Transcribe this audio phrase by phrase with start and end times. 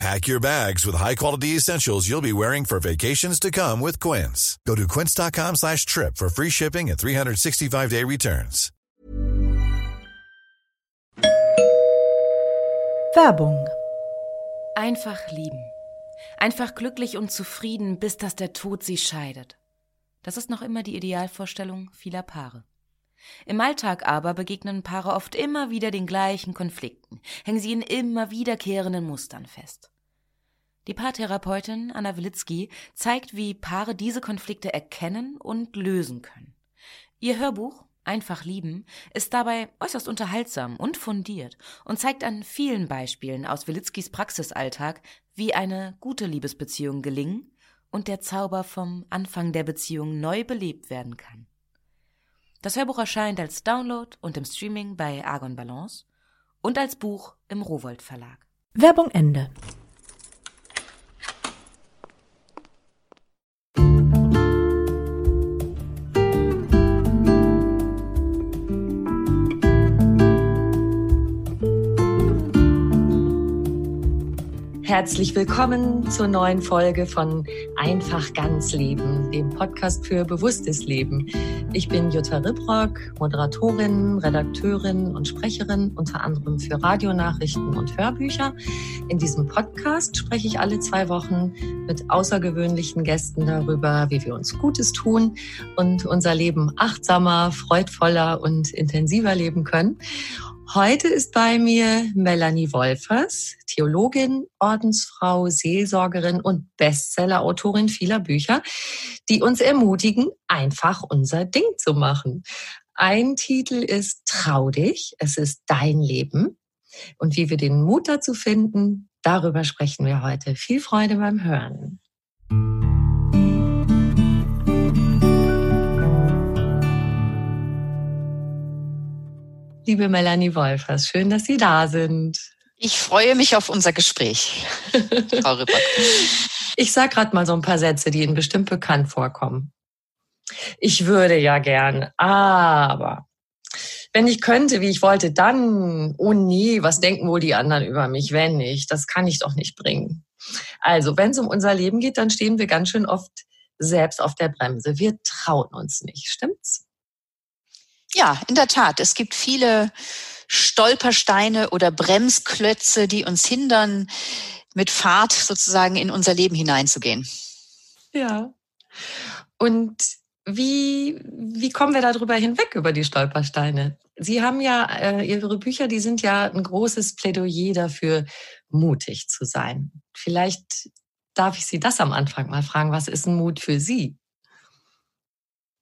[0.00, 4.58] Pack your bags with high-quality essentials you'll be wearing for vacations to come with Quince.
[4.66, 8.70] Go to quince.com slash trip for free shipping and 365-day returns.
[13.14, 13.68] Werbung.
[14.74, 15.64] Einfach lieben.
[16.36, 19.56] Einfach glücklich und zufrieden, bis dass der Tod sie scheidet.
[20.24, 22.64] Das ist noch immer die Idealvorstellung vieler Paare.
[23.46, 28.30] Im Alltag aber begegnen Paare oft immer wieder den gleichen Konflikten, hängen sie in immer
[28.30, 29.90] wiederkehrenden Mustern fest.
[30.86, 36.54] Die Paartherapeutin Anna Wilitzki zeigt, wie Paare diese Konflikte erkennen und lösen können.
[37.20, 43.46] Ihr Hörbuch Einfach lieben ist dabei äußerst unterhaltsam und fundiert und zeigt an vielen Beispielen
[43.46, 45.00] aus Wilitzkis Praxisalltag,
[45.34, 47.50] wie eine gute Liebesbeziehung gelingen
[47.90, 51.46] und der Zauber vom Anfang der Beziehung neu belebt werden kann.
[52.64, 56.06] Das Hörbuch erscheint als Download und im Streaming bei Argon Balance
[56.62, 58.38] und als Buch im Rowold Verlag.
[58.72, 59.50] Werbung Ende.
[74.94, 81.26] Herzlich willkommen zur neuen Folge von Einfach ganz Leben, dem Podcast für bewusstes Leben.
[81.72, 88.54] Ich bin Jutta Ribrock, Moderatorin, Redakteurin und Sprecherin, unter anderem für Radionachrichten und Hörbücher.
[89.08, 91.52] In diesem Podcast spreche ich alle zwei Wochen
[91.88, 95.34] mit außergewöhnlichen Gästen darüber, wie wir uns Gutes tun
[95.74, 99.98] und unser Leben achtsamer, freudvoller und intensiver leben können.
[100.72, 108.62] Heute ist bei mir Melanie Wolfers, Theologin, Ordensfrau, Seelsorgerin und Bestsellerautorin vieler Bücher,
[109.28, 112.42] die uns ermutigen, einfach unser Ding zu machen.
[112.94, 116.56] Ein Titel ist Trau dich, es ist dein Leben.
[117.18, 120.56] Und wie wir den Mut dazu finden, darüber sprechen wir heute.
[120.56, 122.00] Viel Freude beim Hören.
[129.86, 132.38] Liebe Melanie Wolfers, schön, dass Sie da sind.
[132.76, 134.64] Ich freue mich auf unser Gespräch,
[135.42, 135.78] Frau Ripper.
[136.76, 139.72] Ich sage gerade mal so ein paar Sätze, die Ihnen bestimmt bekannt vorkommen.
[140.78, 143.26] Ich würde ja gern, aber
[144.14, 148.08] wenn ich könnte, wie ich wollte, dann, oh nee, was denken wohl die anderen über
[148.08, 148.90] mich, wenn nicht?
[148.90, 150.24] Das kann ich doch nicht bringen.
[150.80, 153.32] Also, wenn es um unser Leben geht, dann stehen wir ganz schön oft
[153.78, 154.98] selbst auf der Bremse.
[154.98, 156.86] Wir trauen uns nicht, stimmt's?
[158.14, 159.00] Ja, in der Tat.
[159.00, 159.92] Es gibt viele
[160.46, 164.08] Stolpersteine oder Bremsklötze, die uns hindern,
[164.74, 167.26] mit Fahrt sozusagen in unser Leben hineinzugehen.
[168.12, 168.52] Ja.
[169.58, 169.96] Und
[170.46, 173.98] wie, wie kommen wir darüber hinweg, über die Stolpersteine?
[174.16, 178.26] Sie haben ja, äh, Ihre Bücher, die sind ja ein großes Plädoyer dafür,
[178.68, 179.90] mutig zu sein.
[180.14, 180.90] Vielleicht
[181.34, 182.92] darf ich Sie das am Anfang mal fragen.
[182.92, 184.16] Was ist ein Mut für Sie?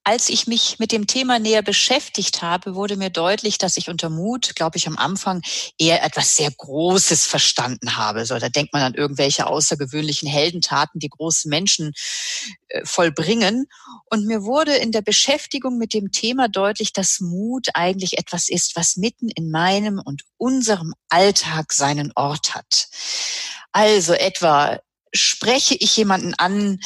[0.05, 4.11] Als ich mich mit dem Thema näher beschäftigt habe, wurde mir deutlich, dass ich unter
[4.11, 5.43] Mut, glaube ich, am Anfang
[5.79, 8.27] eher etwas sehr Großes verstanden habe.
[8.27, 11.93] So, da denkt man an irgendwelche außergewöhnlichen Heldentaten, die große Menschen
[12.69, 13.67] äh, vollbringen.
[14.11, 18.75] Und mir wurde in der Beschäftigung mit dem Thema deutlich, dass Mut eigentlich etwas ist,
[18.75, 22.89] was mitten in meinem und unserem Alltag seinen Ort hat.
[23.71, 24.81] Also etwa
[25.15, 26.79] spreche ich jemanden an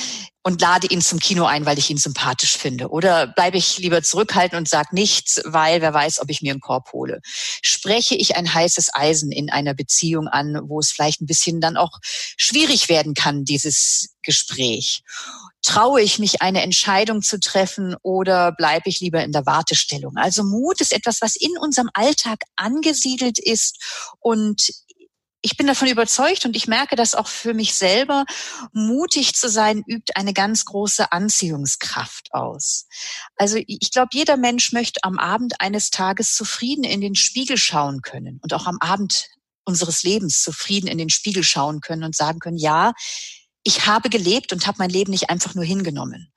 [0.43, 2.89] und lade ihn zum Kino ein, weil ich ihn sympathisch finde?
[2.89, 6.61] Oder bleibe ich lieber zurückhaltend und sage nichts, weil wer weiß, ob ich mir einen
[6.61, 7.21] Korb hole?
[7.25, 11.77] Spreche ich ein heißes Eisen in einer Beziehung an, wo es vielleicht ein bisschen dann
[11.77, 15.03] auch schwierig werden kann, dieses Gespräch?
[15.63, 20.17] Traue ich mich, eine Entscheidung zu treffen oder bleibe ich lieber in der Wartestellung?
[20.17, 23.83] Also Mut ist etwas, was in unserem Alltag angesiedelt ist
[24.21, 24.71] und
[25.47, 28.25] ich bin davon überzeugt und ich merke das auch für mich selber,
[28.73, 32.89] mutig zu sein übt eine ganz große Anziehungskraft aus.
[33.37, 38.03] Also ich glaube, jeder Mensch möchte am Abend eines Tages zufrieden in den Spiegel schauen
[38.03, 39.29] können und auch am Abend
[39.65, 42.93] unseres Lebens zufrieden in den Spiegel schauen können und sagen können, ja,
[43.63, 46.33] ich habe gelebt und habe mein Leben nicht einfach nur hingenommen.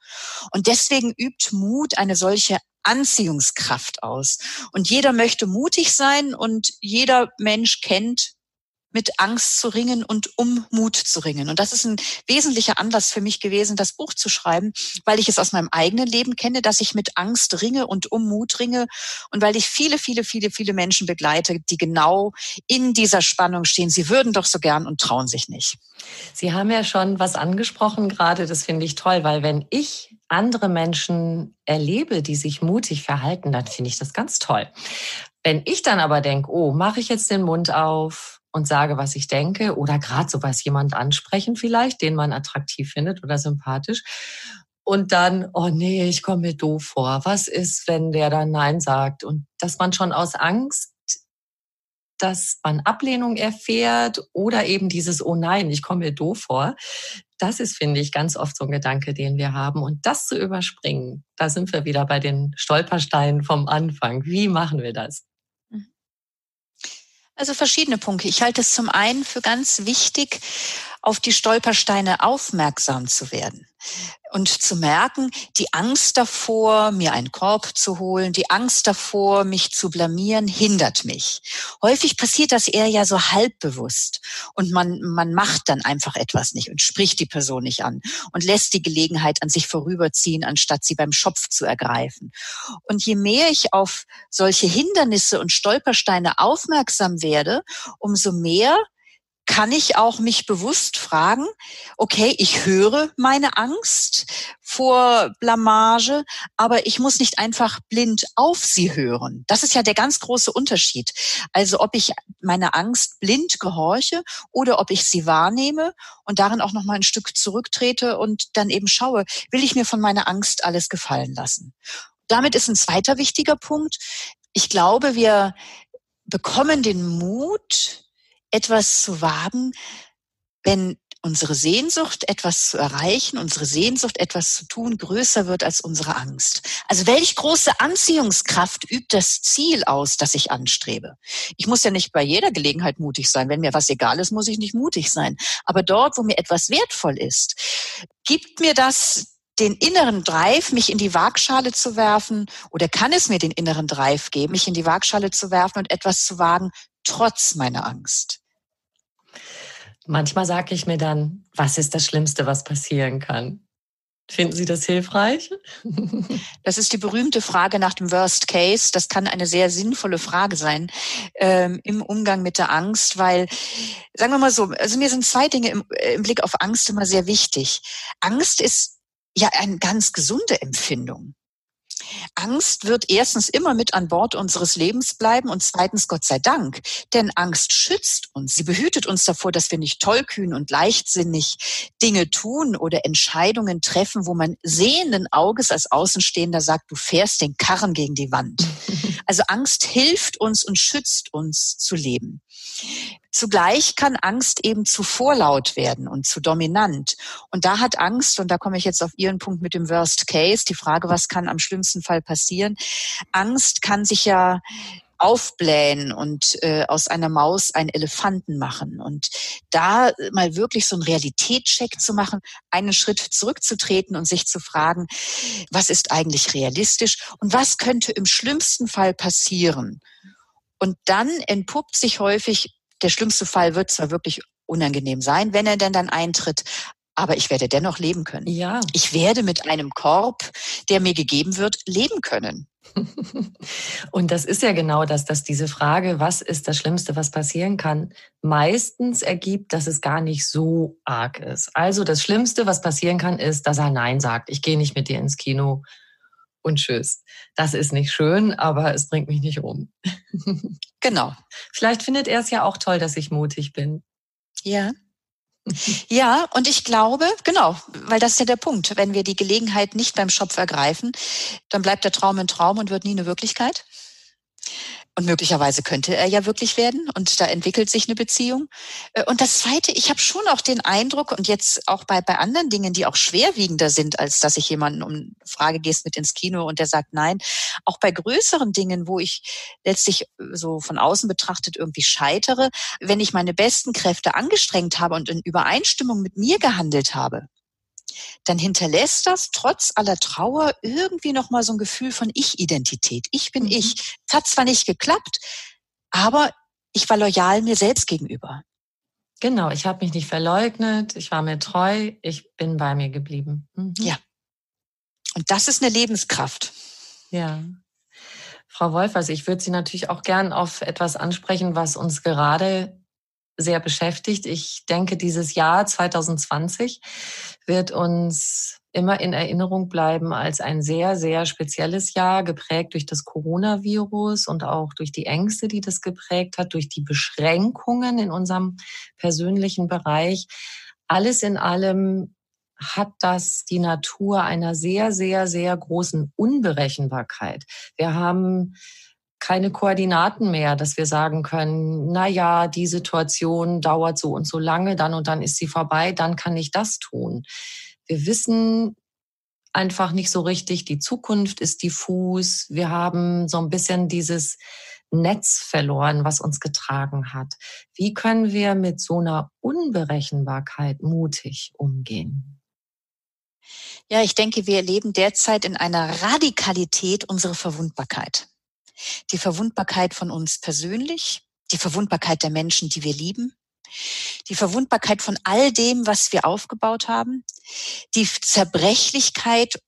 [0.51, 4.37] Und deswegen übt Mut eine solche Anziehungskraft aus.
[4.71, 8.35] Und jeder möchte mutig sein und jeder Mensch kennt
[8.91, 11.49] mit Angst zu ringen und um Mut zu ringen.
[11.49, 11.97] Und das ist ein
[12.27, 14.73] wesentlicher Anlass für mich gewesen, das Buch zu schreiben,
[15.05, 18.27] weil ich es aus meinem eigenen Leben kenne, dass ich mit Angst ringe und um
[18.27, 18.87] Mut ringe
[19.31, 22.31] und weil ich viele, viele, viele, viele Menschen begleite, die genau
[22.67, 23.89] in dieser Spannung stehen.
[23.89, 25.77] Sie würden doch so gern und trauen sich nicht.
[26.33, 30.69] Sie haben ja schon was angesprochen gerade, das finde ich toll, weil wenn ich andere
[30.69, 34.67] Menschen erlebe, die sich mutig verhalten, dann finde ich das ganz toll.
[35.43, 39.15] Wenn ich dann aber denke, oh, mache ich jetzt den Mund auf, und sage, was
[39.15, 44.03] ich denke oder gerade so was jemand ansprechen vielleicht, den man attraktiv findet oder sympathisch.
[44.83, 47.21] Und dann, oh nee, ich komme mir doof vor.
[47.23, 49.23] Was ist, wenn der dann Nein sagt?
[49.23, 50.93] Und dass man schon aus Angst,
[52.17, 56.75] dass man Ablehnung erfährt oder eben dieses, oh nein, ich komme mir doof vor.
[57.37, 59.81] Das ist, finde ich, ganz oft so ein Gedanke, den wir haben.
[59.81, 64.25] Und das zu überspringen, da sind wir wieder bei den Stolpersteinen vom Anfang.
[64.25, 65.28] Wie machen wir das?
[67.39, 68.27] Also verschiedene Punkte.
[68.27, 70.41] Ich halte es zum einen für ganz wichtig,
[71.01, 73.65] auf die Stolpersteine aufmerksam zu werden
[74.31, 79.71] und zu merken, die Angst davor, mir einen Korb zu holen, die Angst davor, mich
[79.71, 81.41] zu blamieren, hindert mich.
[81.81, 84.21] Häufig passiert das eher ja so halbbewusst
[84.53, 88.01] und man, man macht dann einfach etwas nicht und spricht die Person nicht an
[88.33, 92.31] und lässt die Gelegenheit an sich vorüberziehen, anstatt sie beim Schopf zu ergreifen.
[92.83, 97.63] Und je mehr ich auf solche Hindernisse und Stolpersteine aufmerksam werde,
[97.97, 98.77] umso mehr
[99.49, 101.47] kann ich auch mich bewusst fragen,
[101.97, 104.27] okay, ich höre meine Angst
[104.61, 106.23] vor Blamage,
[106.55, 109.45] aber ich muss nicht einfach blind auf sie hören.
[109.47, 111.11] Das ist ja der ganz große Unterschied.
[111.51, 115.93] Also ob ich meine Angst blind gehorche oder ob ich sie wahrnehme
[116.25, 119.83] und darin auch noch mal ein Stück zurücktrete und dann eben schaue, will ich mir
[119.83, 121.73] von meiner Angst alles gefallen lassen.
[122.27, 123.97] Damit ist ein zweiter wichtiger Punkt.
[124.53, 125.55] Ich glaube, wir
[126.25, 127.98] bekommen den Mut,
[128.51, 129.71] etwas zu wagen,
[130.63, 136.15] wenn unsere Sehnsucht, etwas zu erreichen, unsere Sehnsucht, etwas zu tun, größer wird als unsere
[136.15, 136.61] Angst.
[136.87, 141.15] Also welch große Anziehungskraft übt das Ziel aus, das ich anstrebe?
[141.57, 143.49] Ich muss ja nicht bei jeder Gelegenheit mutig sein.
[143.49, 145.35] Wenn mir was egal ist, muss ich nicht mutig sein.
[145.65, 147.55] Aber dort, wo mir etwas wertvoll ist,
[148.25, 153.27] gibt mir das den inneren Drive, mich in die Waagschale zu werfen, oder kann es
[153.27, 156.71] mir den inneren Drive geben, mich in die Waagschale zu werfen und etwas zu wagen,
[157.03, 158.41] trotz meiner Angst.
[160.07, 163.61] Manchmal sage ich mir dann, was ist das Schlimmste, was passieren kann?
[164.29, 165.51] Finden Sie das hilfreich?
[166.63, 168.91] Das ist die berühmte Frage nach dem Worst Case.
[168.91, 170.91] Das kann eine sehr sinnvolle Frage sein
[171.35, 173.47] ähm, im Umgang mit der Angst, weil,
[174.13, 176.89] sagen wir mal so, also mir sind zwei Dinge im, äh, im Blick auf Angst
[176.89, 177.81] immer sehr wichtig.
[178.19, 178.99] Angst ist
[179.35, 181.33] ja eine ganz gesunde Empfindung.
[182.35, 186.81] Angst wird erstens immer mit an Bord unseres Lebens bleiben und zweitens Gott sei Dank.
[187.13, 188.55] Denn Angst schützt uns.
[188.55, 194.25] Sie behütet uns davor, dass wir nicht tollkühn und leichtsinnig Dinge tun oder Entscheidungen treffen,
[194.25, 198.65] wo man sehenden Auges als Außenstehender sagt, du fährst den Karren gegen die Wand.
[199.25, 202.41] Also Angst hilft uns und schützt uns zu leben.
[203.31, 207.15] Zugleich kann Angst eben zu vorlaut werden und zu dominant.
[207.51, 210.27] Und da hat Angst, und da komme ich jetzt auf Ihren Punkt mit dem Worst
[210.27, 212.75] Case, die Frage, was kann am schlimmsten Fall passieren?
[213.31, 214.59] Angst kann sich ja
[215.19, 218.99] aufblähen und äh, aus einer Maus einen Elefanten machen.
[219.01, 219.29] Und
[219.69, 222.39] da mal wirklich so einen Realitätscheck zu machen,
[222.71, 225.07] einen Schritt zurückzutreten und sich zu fragen,
[225.71, 229.99] was ist eigentlich realistisch und was könnte im schlimmsten Fall passieren?
[230.79, 235.77] Und dann entpuppt sich häufig, der schlimmste Fall wird zwar wirklich unangenehm sein, wenn er
[235.77, 236.63] denn dann eintritt,
[237.15, 238.47] aber ich werde dennoch leben können.
[238.47, 238.79] Ja.
[238.93, 240.49] Ich werde mit einem Korb,
[240.89, 242.67] der mir gegeben wird, leben können.
[244.11, 247.77] Und das ist ja genau das, dass diese Frage, was ist das Schlimmste, was passieren
[247.77, 251.69] kann, meistens ergibt, dass es gar nicht so arg ist.
[251.73, 254.49] Also das Schlimmste, was passieren kann, ist, dass er Nein sagt.
[254.49, 255.83] Ich gehe nicht mit dir ins Kino
[256.69, 257.23] und tschüss.
[257.55, 259.91] Das ist nicht schön, aber es bringt mich nicht um.
[261.01, 261.33] Genau.
[261.71, 264.03] Vielleicht findet er es ja auch toll, dass ich mutig bin.
[264.63, 264.91] Ja.
[266.09, 268.97] Ja, und ich glaube, genau, weil das ist ja der Punkt.
[268.97, 271.11] Wenn wir die Gelegenheit nicht beim Schopf ergreifen,
[271.69, 273.85] dann bleibt der Traum ein Traum und wird nie eine Wirklichkeit.
[275.17, 277.09] Und möglicherweise könnte er ja wirklich werden.
[277.15, 278.67] Und da entwickelt sich eine Beziehung.
[279.13, 282.37] Äh, und das Zweite, ich habe schon auch den Eindruck und jetzt auch bei, bei
[282.37, 286.33] anderen Dingen, die auch schwerwiegender sind, als dass ich jemanden um Frage gehst mit ins
[286.33, 287.39] Kino und der sagt nein,
[287.85, 289.41] auch bei größeren Dingen, wo ich
[289.83, 292.69] letztlich so von außen betrachtet irgendwie scheitere,
[293.01, 297.47] wenn ich meine besten Kräfte angestrengt habe und in Übereinstimmung mit mir gehandelt habe,
[298.45, 303.27] dann hinterlässt das trotz aller Trauer irgendwie noch mal so ein Gefühl von Ich-Identität.
[303.31, 303.71] Ich bin mhm.
[303.71, 304.17] ich.
[304.27, 305.39] Es hat zwar nicht geklappt,
[306.11, 306.51] aber
[306.93, 308.63] ich war loyal mir selbst gegenüber.
[309.41, 313.69] Genau, ich habe mich nicht verleugnet, ich war mir treu, ich bin bei mir geblieben.
[313.75, 313.93] Mhm.
[313.99, 314.17] Ja.
[315.35, 316.73] Und das ist eine Lebenskraft.
[317.29, 317.63] Ja.
[318.67, 322.98] Frau Wolf, also ich würde Sie natürlich auch gern auf etwas ansprechen, was uns gerade
[323.59, 324.45] sehr beschäftigt.
[324.45, 327.01] Ich denke, dieses Jahr 2020
[327.67, 333.23] wird uns immer in Erinnerung bleiben als ein sehr, sehr spezielles Jahr, geprägt durch das
[333.23, 338.77] Coronavirus und auch durch die Ängste, die das geprägt hat, durch die Beschränkungen in unserem
[339.17, 340.47] persönlichen Bereich.
[341.07, 342.35] Alles in allem
[342.79, 347.65] hat das die Natur einer sehr, sehr, sehr großen Unberechenbarkeit.
[347.97, 348.75] Wir haben
[349.39, 354.59] keine Koordinaten mehr, dass wir sagen können, na ja, die Situation dauert so und so
[354.59, 357.43] lange, dann und dann ist sie vorbei, dann kann ich das tun.
[358.05, 358.95] Wir wissen
[359.73, 362.65] einfach nicht so richtig, die Zukunft ist diffus.
[362.69, 364.57] Wir haben so ein bisschen dieses
[365.11, 367.55] Netz verloren, was uns getragen hat.
[367.95, 372.59] Wie können wir mit so einer Unberechenbarkeit mutig umgehen?
[374.11, 378.47] Ja, ich denke, wir erleben derzeit in einer Radikalität unsere Verwundbarkeit.
[379.31, 381.41] Die Verwundbarkeit von uns persönlich,
[381.71, 383.53] die Verwundbarkeit der Menschen, die wir lieben,
[384.49, 387.43] die Verwundbarkeit von all dem, was wir aufgebaut haben,
[388.15, 389.81] die Zerbrechlichkeit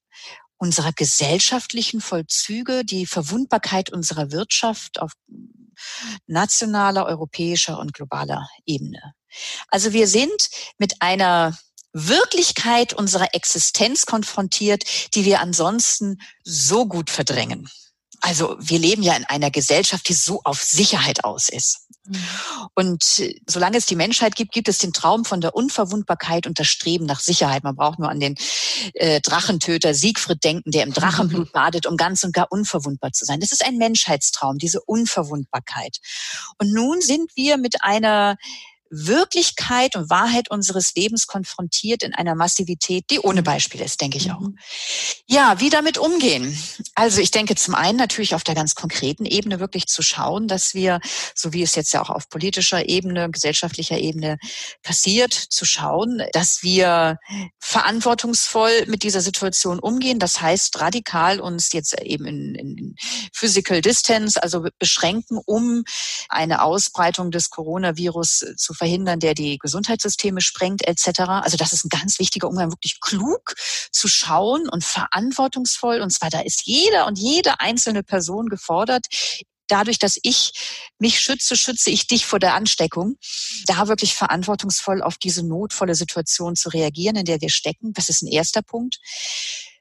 [0.58, 5.14] unserer gesellschaftlichen Vollzüge, die Verwundbarkeit unserer Wirtschaft auf
[6.28, 9.16] nationaler, europäischer und globaler Ebene.
[9.70, 11.58] Also wir sind mit einer
[11.94, 14.84] Wirklichkeit unserer Existenz konfrontiert,
[15.16, 17.70] die wir ansonsten so gut verdrängen.
[18.22, 21.88] Also wir leben ja in einer Gesellschaft, die so auf Sicherheit aus ist.
[22.06, 22.18] Mhm.
[22.76, 26.60] Und äh, solange es die Menschheit gibt, gibt es den Traum von der Unverwundbarkeit und
[26.60, 27.64] das Streben nach Sicherheit.
[27.64, 28.36] Man braucht nur an den
[28.94, 33.40] äh, Drachentöter Siegfried denken, der im Drachenblut badet, um ganz und gar unverwundbar zu sein.
[33.40, 35.98] Das ist ein Menschheitstraum, diese Unverwundbarkeit.
[36.58, 38.38] Und nun sind wir mit einer
[38.92, 44.32] Wirklichkeit und Wahrheit unseres Lebens konfrontiert in einer Massivität, die ohne Beispiel ist, denke ich
[44.32, 44.42] auch.
[44.42, 44.58] Mhm.
[45.28, 46.58] Ja, wie damit umgehen?
[46.94, 50.74] Also ich denke zum einen natürlich auf der ganz konkreten Ebene wirklich zu schauen, dass
[50.74, 51.00] wir,
[51.34, 54.38] so wie es jetzt ja auch auf politischer Ebene, gesellschaftlicher Ebene
[54.84, 57.18] passiert, zu schauen, dass wir
[57.60, 60.20] verantwortungsvoll mit dieser Situation umgehen.
[60.20, 62.96] Das heißt, radikal uns jetzt eben in, in
[63.32, 65.86] Physical Distance, also beschränken, um
[66.28, 71.20] eine Ausbreitung des Coronavirus zu verhindern, der die Gesundheitssysteme sprengt etc.
[71.44, 73.54] Also das ist ein ganz wichtiger Umgang, wirklich klug
[73.92, 76.02] zu schauen und verantwortungsvoll.
[76.02, 79.06] Und zwar da ist jeder und jede einzelne Person gefordert,
[79.68, 80.52] dadurch, dass ich
[80.98, 83.18] mich schütze, schütze ich dich vor der Ansteckung.
[83.68, 87.94] Da wirklich verantwortungsvoll auf diese notvolle Situation zu reagieren, in der wir stecken.
[87.94, 88.98] Das ist ein erster Punkt.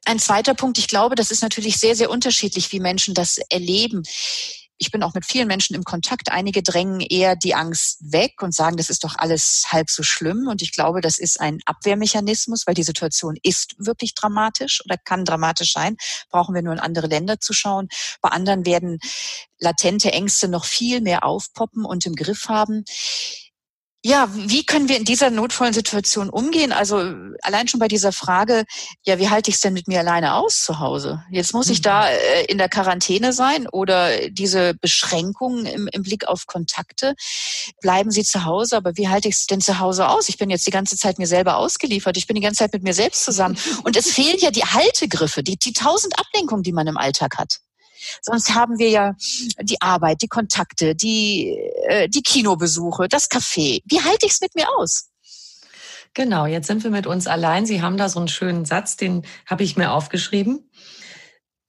[0.05, 4.03] Ein zweiter Punkt, ich glaube, das ist natürlich sehr, sehr unterschiedlich, wie Menschen das erleben
[4.81, 6.33] ich bin auch mit vielen Menschen im Kontakt.
[6.33, 10.49] Einige drängen eher die Angst weg und sagen, das ist doch alles halb so schlimm.
[10.49, 15.27] Und ich glaube, das ist ein Abwehrmechanismus, weil die Situation ist wirklich dramatisch oder kann
[15.27, 15.99] dramatisch sein.
[16.31, 17.89] Brauchen wir nur in andere Länder zu schauen.
[18.23, 19.01] Bei anderen werden
[19.59, 22.85] latente Ängste noch viel mehr aufpoppen und im Griff haben.
[24.03, 26.73] Ja, wie können wir in dieser notvollen Situation umgehen?
[26.73, 26.97] Also
[27.43, 28.65] allein schon bei dieser Frage,
[29.05, 31.23] ja, wie halte ich es denn mit mir alleine aus zu Hause?
[31.31, 32.07] Jetzt muss ich da mhm.
[32.09, 37.15] äh, in der Quarantäne sein oder diese Beschränkungen im, im Blick auf Kontakte.
[37.83, 40.31] Bleiben Sie zu Hause, aber wie halte ich es denn zu Hause aus?
[40.31, 42.17] Ich bin jetzt die ganze Zeit mir selber ausgeliefert.
[42.17, 43.59] Ich bin die ganze Zeit mit mir selbst zusammen.
[43.85, 47.59] Und es fehlen ja die Haltegriffe, die, die tausend Ablenkungen, die man im Alltag hat.
[48.23, 49.15] Sonst haben wir ja
[49.61, 51.57] die Arbeit, die Kontakte, die,
[51.89, 53.83] äh, die Kinobesuche, das Café.
[53.85, 55.11] Wie halte ich es mit mir aus?
[56.15, 57.67] Genau, jetzt sind wir mit uns allein.
[57.67, 60.71] Sie haben da so einen schönen Satz, den habe ich mir aufgeschrieben.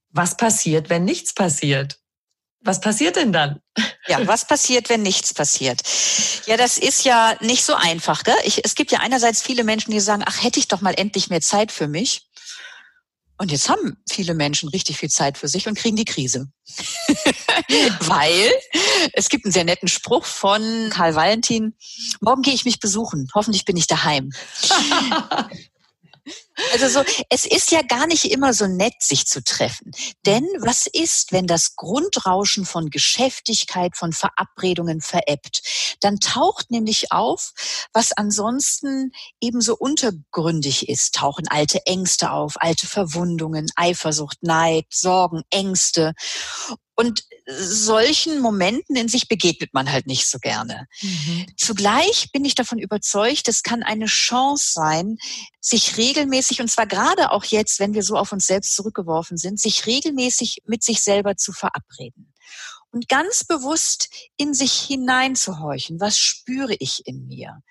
[0.10, 2.00] Was passiert, wenn nichts passiert?
[2.64, 3.60] Was passiert denn dann?
[4.08, 5.82] Ja, was passiert, wenn nichts passiert?
[6.46, 8.24] Ja, das ist ja nicht so einfach.
[8.24, 8.36] Gell?
[8.44, 11.30] Ich, es gibt ja einerseits viele Menschen, die sagen, ach, hätte ich doch mal endlich
[11.30, 12.28] mehr Zeit für mich.
[13.42, 16.46] Und jetzt haben viele Menschen richtig viel Zeit für sich und kriegen die Krise.
[18.02, 18.52] Weil
[19.14, 21.74] es gibt einen sehr netten Spruch von Karl Valentin.
[22.20, 23.30] Morgen gehe ich mich besuchen.
[23.34, 24.30] Hoffentlich bin ich daheim.
[26.74, 29.92] Also so, es ist ja gar nicht immer so nett, sich zu treffen.
[30.26, 35.62] Denn was ist, wenn das Grundrauschen von Geschäftigkeit, von Verabredungen verebbt?
[36.02, 37.54] Dann taucht nämlich auf,
[37.94, 41.16] was ansonsten ebenso untergründig ist.
[41.16, 46.14] Tauchen alte Ängste auf, alte Verwundungen, Eifersucht, Neid, Sorgen, Ängste.
[46.96, 50.88] Und solchen Momenten in sich begegnet man halt nicht so gerne.
[51.02, 51.46] Mhm.
[51.58, 55.18] Zugleich bin ich davon überzeugt, es kann eine Chance sein,
[55.60, 59.60] sich regelmäßig, und zwar gerade auch jetzt, wenn wir so auf uns selbst zurückgeworfen sind,
[59.60, 62.32] sich regelmäßig mit sich selber zu verabreden
[62.92, 66.00] und ganz bewusst in sich hineinzuhorchen.
[66.00, 67.62] Was spüre ich in mir?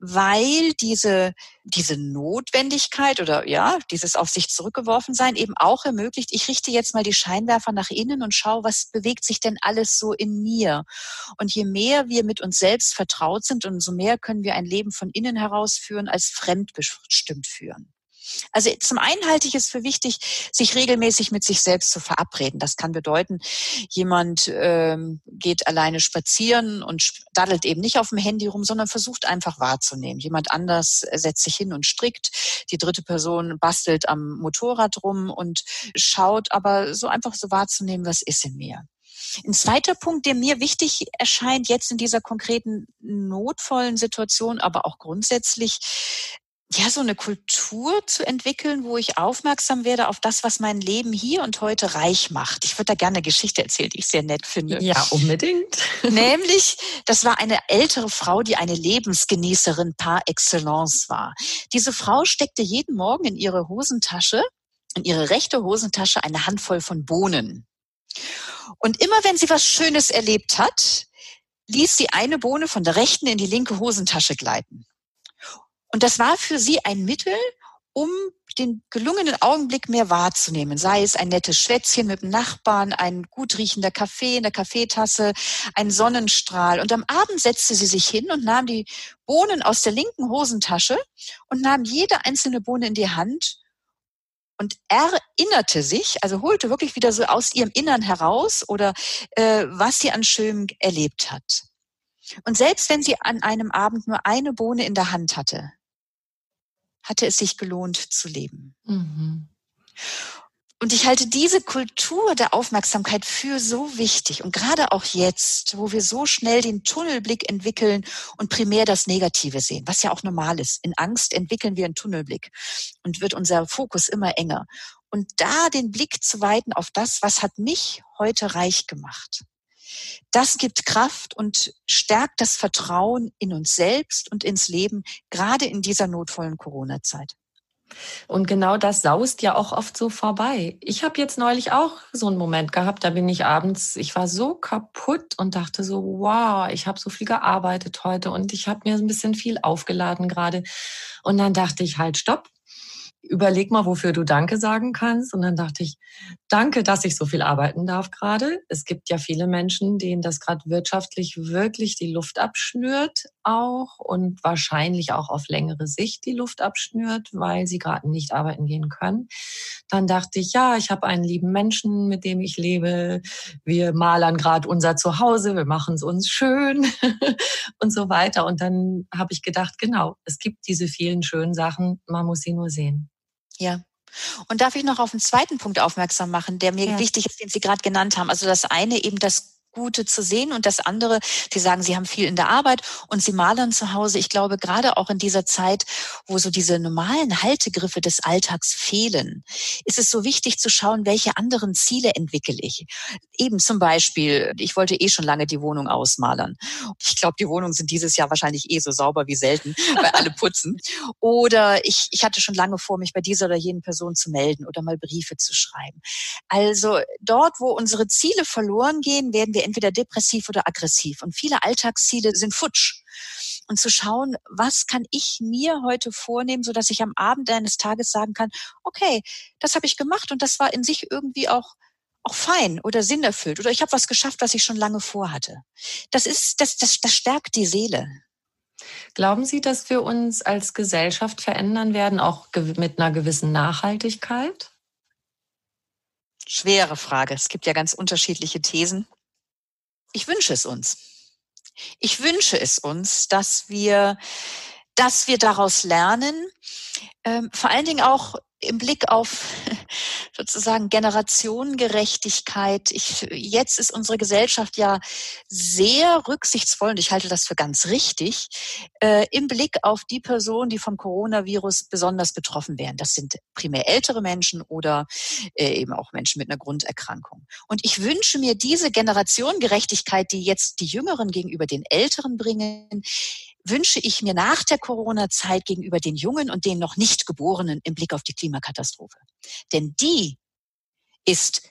[0.00, 1.32] Weil diese,
[1.64, 6.94] diese Notwendigkeit oder ja, dieses auf sich zurückgeworfen sein eben auch ermöglicht, ich richte jetzt
[6.94, 10.84] mal die Scheinwerfer nach innen und schaue, was bewegt sich denn alles so in mir?
[11.38, 14.92] Und je mehr wir mit uns selbst vertraut sind, umso mehr können wir ein Leben
[14.92, 17.95] von innen heraus führen als fremdbestimmt führen.
[18.52, 20.18] Also zum einen halte ich es für wichtig,
[20.52, 22.58] sich regelmäßig mit sich selbst zu verabreden.
[22.58, 23.40] Das kann bedeuten,
[23.90, 29.26] jemand ähm, geht alleine spazieren und daddelt eben nicht auf dem Handy rum, sondern versucht
[29.26, 30.20] einfach wahrzunehmen.
[30.20, 32.30] Jemand anders setzt sich hin und strickt.
[32.70, 35.62] Die dritte Person bastelt am Motorrad rum und
[35.94, 38.82] schaut aber so einfach so wahrzunehmen, was ist in mir.
[39.44, 44.98] Ein zweiter Punkt, der mir wichtig erscheint, jetzt in dieser konkreten notvollen Situation, aber auch
[44.98, 45.78] grundsätzlich,
[46.74, 51.12] ja, so eine Kultur zu entwickeln, wo ich aufmerksam werde auf das, was mein Leben
[51.12, 52.64] hier und heute reich macht.
[52.64, 54.82] Ich würde da gerne eine Geschichte erzählen, die ich sehr nett finde.
[54.82, 55.76] Ja, unbedingt.
[56.02, 61.34] Nämlich, das war eine ältere Frau, die eine Lebensgenießerin par excellence war.
[61.72, 64.42] Diese Frau steckte jeden Morgen in ihre Hosentasche,
[64.96, 67.64] in ihre rechte Hosentasche eine Handvoll von Bohnen.
[68.78, 71.06] Und immer wenn sie was Schönes erlebt hat,
[71.68, 74.84] ließ sie eine Bohne von der rechten in die linke Hosentasche gleiten.
[75.96, 77.32] Und das war für sie ein Mittel,
[77.94, 78.10] um
[78.58, 80.76] den gelungenen Augenblick mehr wahrzunehmen.
[80.76, 85.32] Sei es ein nettes Schwätzchen mit dem Nachbarn, ein gut riechender Kaffee in der Kaffeetasse,
[85.74, 86.80] ein Sonnenstrahl.
[86.80, 88.84] Und am Abend setzte sie sich hin und nahm die
[89.24, 90.98] Bohnen aus der linken Hosentasche
[91.48, 93.56] und nahm jede einzelne Bohne in die Hand
[94.58, 98.92] und erinnerte sich, also holte wirklich wieder so aus ihrem Innern heraus oder
[99.30, 101.62] äh, was sie an Schönem erlebt hat.
[102.44, 105.72] Und selbst wenn sie an einem Abend nur eine Bohne in der Hand hatte,
[107.06, 108.74] hatte es sich gelohnt zu leben.
[108.84, 109.48] Mhm.
[110.78, 114.44] Und ich halte diese Kultur der Aufmerksamkeit für so wichtig.
[114.44, 118.04] Und gerade auch jetzt, wo wir so schnell den Tunnelblick entwickeln
[118.36, 120.84] und primär das Negative sehen, was ja auch normal ist.
[120.84, 122.50] In Angst entwickeln wir einen Tunnelblick
[123.04, 124.66] und wird unser Fokus immer enger.
[125.08, 129.44] Und da den Blick zu weiten auf das, was hat mich heute reich gemacht.
[130.30, 135.82] Das gibt Kraft und stärkt das Vertrauen in uns selbst und ins Leben, gerade in
[135.82, 137.32] dieser notvollen Corona-Zeit.
[138.26, 140.76] Und genau das saust ja auch oft so vorbei.
[140.80, 144.26] Ich habe jetzt neulich auch so einen Moment gehabt, da bin ich abends, ich war
[144.26, 148.80] so kaputt und dachte so, wow, ich habe so viel gearbeitet heute und ich habe
[148.84, 150.64] mir ein bisschen viel aufgeladen gerade.
[151.22, 152.48] Und dann dachte ich halt, stopp,
[153.28, 155.34] überleg mal, wofür du Danke sagen kannst.
[155.34, 155.96] Und dann dachte ich,
[156.48, 158.60] danke, dass ich so viel arbeiten darf gerade.
[158.68, 164.42] Es gibt ja viele Menschen, denen das gerade wirtschaftlich wirklich die Luft abschnürt auch und
[164.42, 169.28] wahrscheinlich auch auf längere Sicht die Luft abschnürt, weil sie gerade nicht arbeiten gehen können.
[169.88, 173.22] Dann dachte ich, ja, ich habe einen lieben Menschen, mit dem ich lebe.
[173.64, 176.86] Wir malern gerade unser Zuhause, wir machen es uns schön
[177.80, 178.46] und so weiter.
[178.46, 182.52] Und dann habe ich gedacht, genau, es gibt diese vielen schönen Sachen, man muss sie
[182.52, 183.10] nur sehen.
[183.58, 183.80] Ja.
[184.48, 186.98] Und darf ich noch auf einen zweiten Punkt aufmerksam machen, der mir ja.
[186.98, 188.30] wichtig ist, den Sie gerade genannt haben.
[188.30, 191.20] Also das eine eben das Gute zu sehen und das andere,
[191.52, 194.18] Sie sagen, Sie haben viel in der Arbeit und Sie malern zu Hause.
[194.18, 195.84] Ich glaube, gerade auch in dieser Zeit,
[196.26, 199.44] wo so diese normalen Haltegriffe des Alltags fehlen,
[199.84, 202.86] ist es so wichtig zu schauen, welche anderen Ziele entwickle ich.
[203.36, 206.56] Eben zum Beispiel, ich wollte eh schon lange die Wohnung ausmalern.
[206.98, 210.30] Ich glaube, die Wohnungen sind dieses Jahr wahrscheinlich eh so sauber wie selten, weil alle
[210.30, 210.78] putzen.
[211.20, 214.66] Oder ich, ich hatte schon lange vor, mich bei dieser oder jenen Person zu melden
[214.66, 216.00] oder mal Briefe zu schreiben.
[216.48, 221.22] Also dort, wo unsere Ziele verloren gehen, werden wir entweder depressiv oder aggressiv.
[221.22, 223.02] Und viele Alltagsziele sind futsch.
[223.68, 227.76] Und zu schauen, was kann ich mir heute vornehmen, so dass ich am Abend eines
[227.76, 228.50] Tages sagen kann,
[228.84, 229.22] okay,
[229.58, 231.74] das habe ich gemacht und das war in sich irgendwie auch
[232.22, 235.62] auch fein oder sinnerfüllt oder ich habe was geschafft, was ich schon lange vorhatte.
[236.10, 238.08] Das ist das, das, das stärkt die Seele.
[239.14, 244.72] Glauben Sie, dass wir uns als Gesellschaft verändern werden, auch mit einer gewissen Nachhaltigkeit?
[246.46, 247.34] Schwere Frage.
[247.34, 249.06] Es gibt ja ganz unterschiedliche Thesen.
[250.16, 250.96] Ich wünsche es uns.
[252.00, 254.16] Ich wünsche es uns, dass wir,
[254.94, 256.34] dass wir daraus lernen,
[257.22, 259.44] ähm, vor allen Dingen auch im Blick auf
[260.36, 262.90] sozusagen Generationengerechtigkeit.
[262.90, 265.00] Ich, jetzt ist unsere Gesellschaft ja
[265.48, 268.48] sehr rücksichtsvoll und ich halte das für ganz richtig
[269.00, 272.96] äh, im Blick auf die Personen, die vom Coronavirus besonders betroffen wären.
[272.96, 275.06] Das sind primär ältere Menschen oder
[275.54, 277.46] äh, eben auch Menschen mit einer Grunderkrankung.
[277.68, 283.02] Und ich wünsche mir diese Generationengerechtigkeit, die jetzt die Jüngeren gegenüber den Älteren bringen,
[283.68, 287.94] wünsche ich mir nach der Corona-Zeit gegenüber den Jungen und den noch nicht Geborenen im
[287.94, 289.18] Blick auf die Klimakatastrophe.
[289.72, 290.38] Denn die
[291.24, 291.62] ist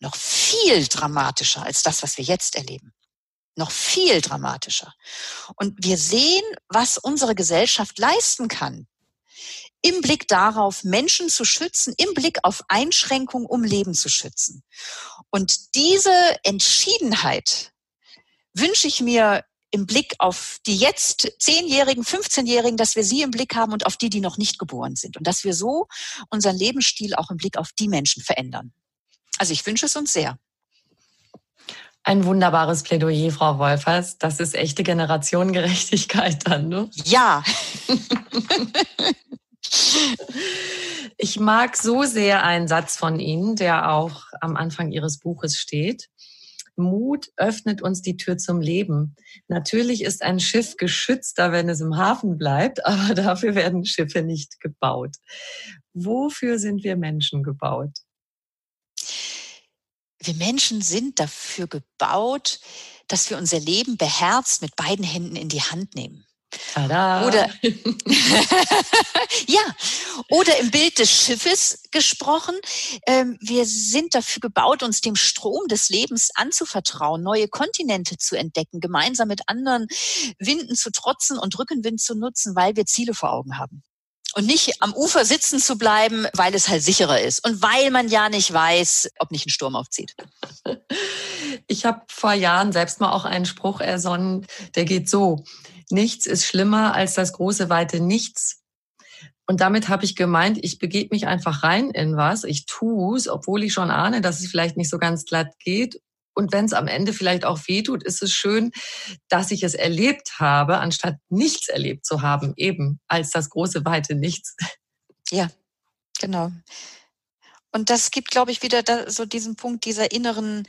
[0.00, 2.92] noch viel dramatischer als das, was wir jetzt erleben.
[3.56, 4.94] Noch viel dramatischer.
[5.56, 8.86] Und wir sehen, was unsere Gesellschaft leisten kann.
[9.80, 14.62] Im Blick darauf, Menschen zu schützen, im Blick auf Einschränkungen, um Leben zu schützen.
[15.30, 17.72] Und diese Entschiedenheit
[18.54, 23.54] wünsche ich mir im Blick auf die jetzt Zehnjährigen, 15-Jährigen, dass wir sie im Blick
[23.54, 25.16] haben und auf die, die noch nicht geboren sind.
[25.16, 25.88] Und dass wir so
[26.30, 28.72] unseren Lebensstil auch im Blick auf die Menschen verändern.
[29.38, 30.38] Also ich wünsche es uns sehr.
[32.02, 34.16] Ein wunderbares Plädoyer, Frau Wolfers.
[34.18, 36.90] Das ist echte Generationengerechtigkeit dann, ne?
[37.04, 37.44] Ja.
[41.18, 46.08] ich mag so sehr einen Satz von Ihnen, der auch am Anfang Ihres Buches steht.
[46.78, 49.16] Mut öffnet uns die Tür zum Leben.
[49.48, 54.60] Natürlich ist ein Schiff geschützter, wenn es im Hafen bleibt, aber dafür werden Schiffe nicht
[54.60, 55.16] gebaut.
[55.92, 57.98] Wofür sind wir Menschen gebaut?
[60.20, 62.60] Wir Menschen sind dafür gebaut,
[63.06, 66.27] dass wir unser Leben beherzt mit beiden Händen in die Hand nehmen.
[66.50, 67.26] Tada.
[67.26, 67.50] Oder
[69.46, 69.60] ja,
[70.30, 72.54] oder im Bild des Schiffes gesprochen.
[73.06, 78.80] Ähm, wir sind dafür gebaut, uns dem Strom des Lebens anzuvertrauen, neue Kontinente zu entdecken,
[78.80, 79.86] gemeinsam mit anderen
[80.38, 83.82] Winden zu trotzen und Rückenwind zu nutzen, weil wir Ziele vor Augen haben.
[84.34, 88.08] Und nicht am Ufer sitzen zu bleiben, weil es halt sicherer ist und weil man
[88.08, 90.14] ja nicht weiß, ob nicht ein Sturm aufzieht.
[91.66, 95.44] Ich habe vor Jahren selbst mal auch einen Spruch ersonnen, der geht so.
[95.90, 98.62] Nichts ist schlimmer als das große, weite Nichts.
[99.46, 103.28] Und damit habe ich gemeint, ich begebe mich einfach rein in was, ich tue es,
[103.28, 106.02] obwohl ich schon ahne, dass es vielleicht nicht so ganz glatt geht.
[106.34, 108.70] Und wenn es am Ende vielleicht auch weh tut, ist es schön,
[109.28, 114.14] dass ich es erlebt habe, anstatt nichts erlebt zu haben, eben als das große, weite
[114.14, 114.54] Nichts.
[115.30, 115.48] Ja,
[116.20, 116.52] genau.
[117.72, 120.68] Und das gibt, glaube ich, wieder so diesen Punkt dieser inneren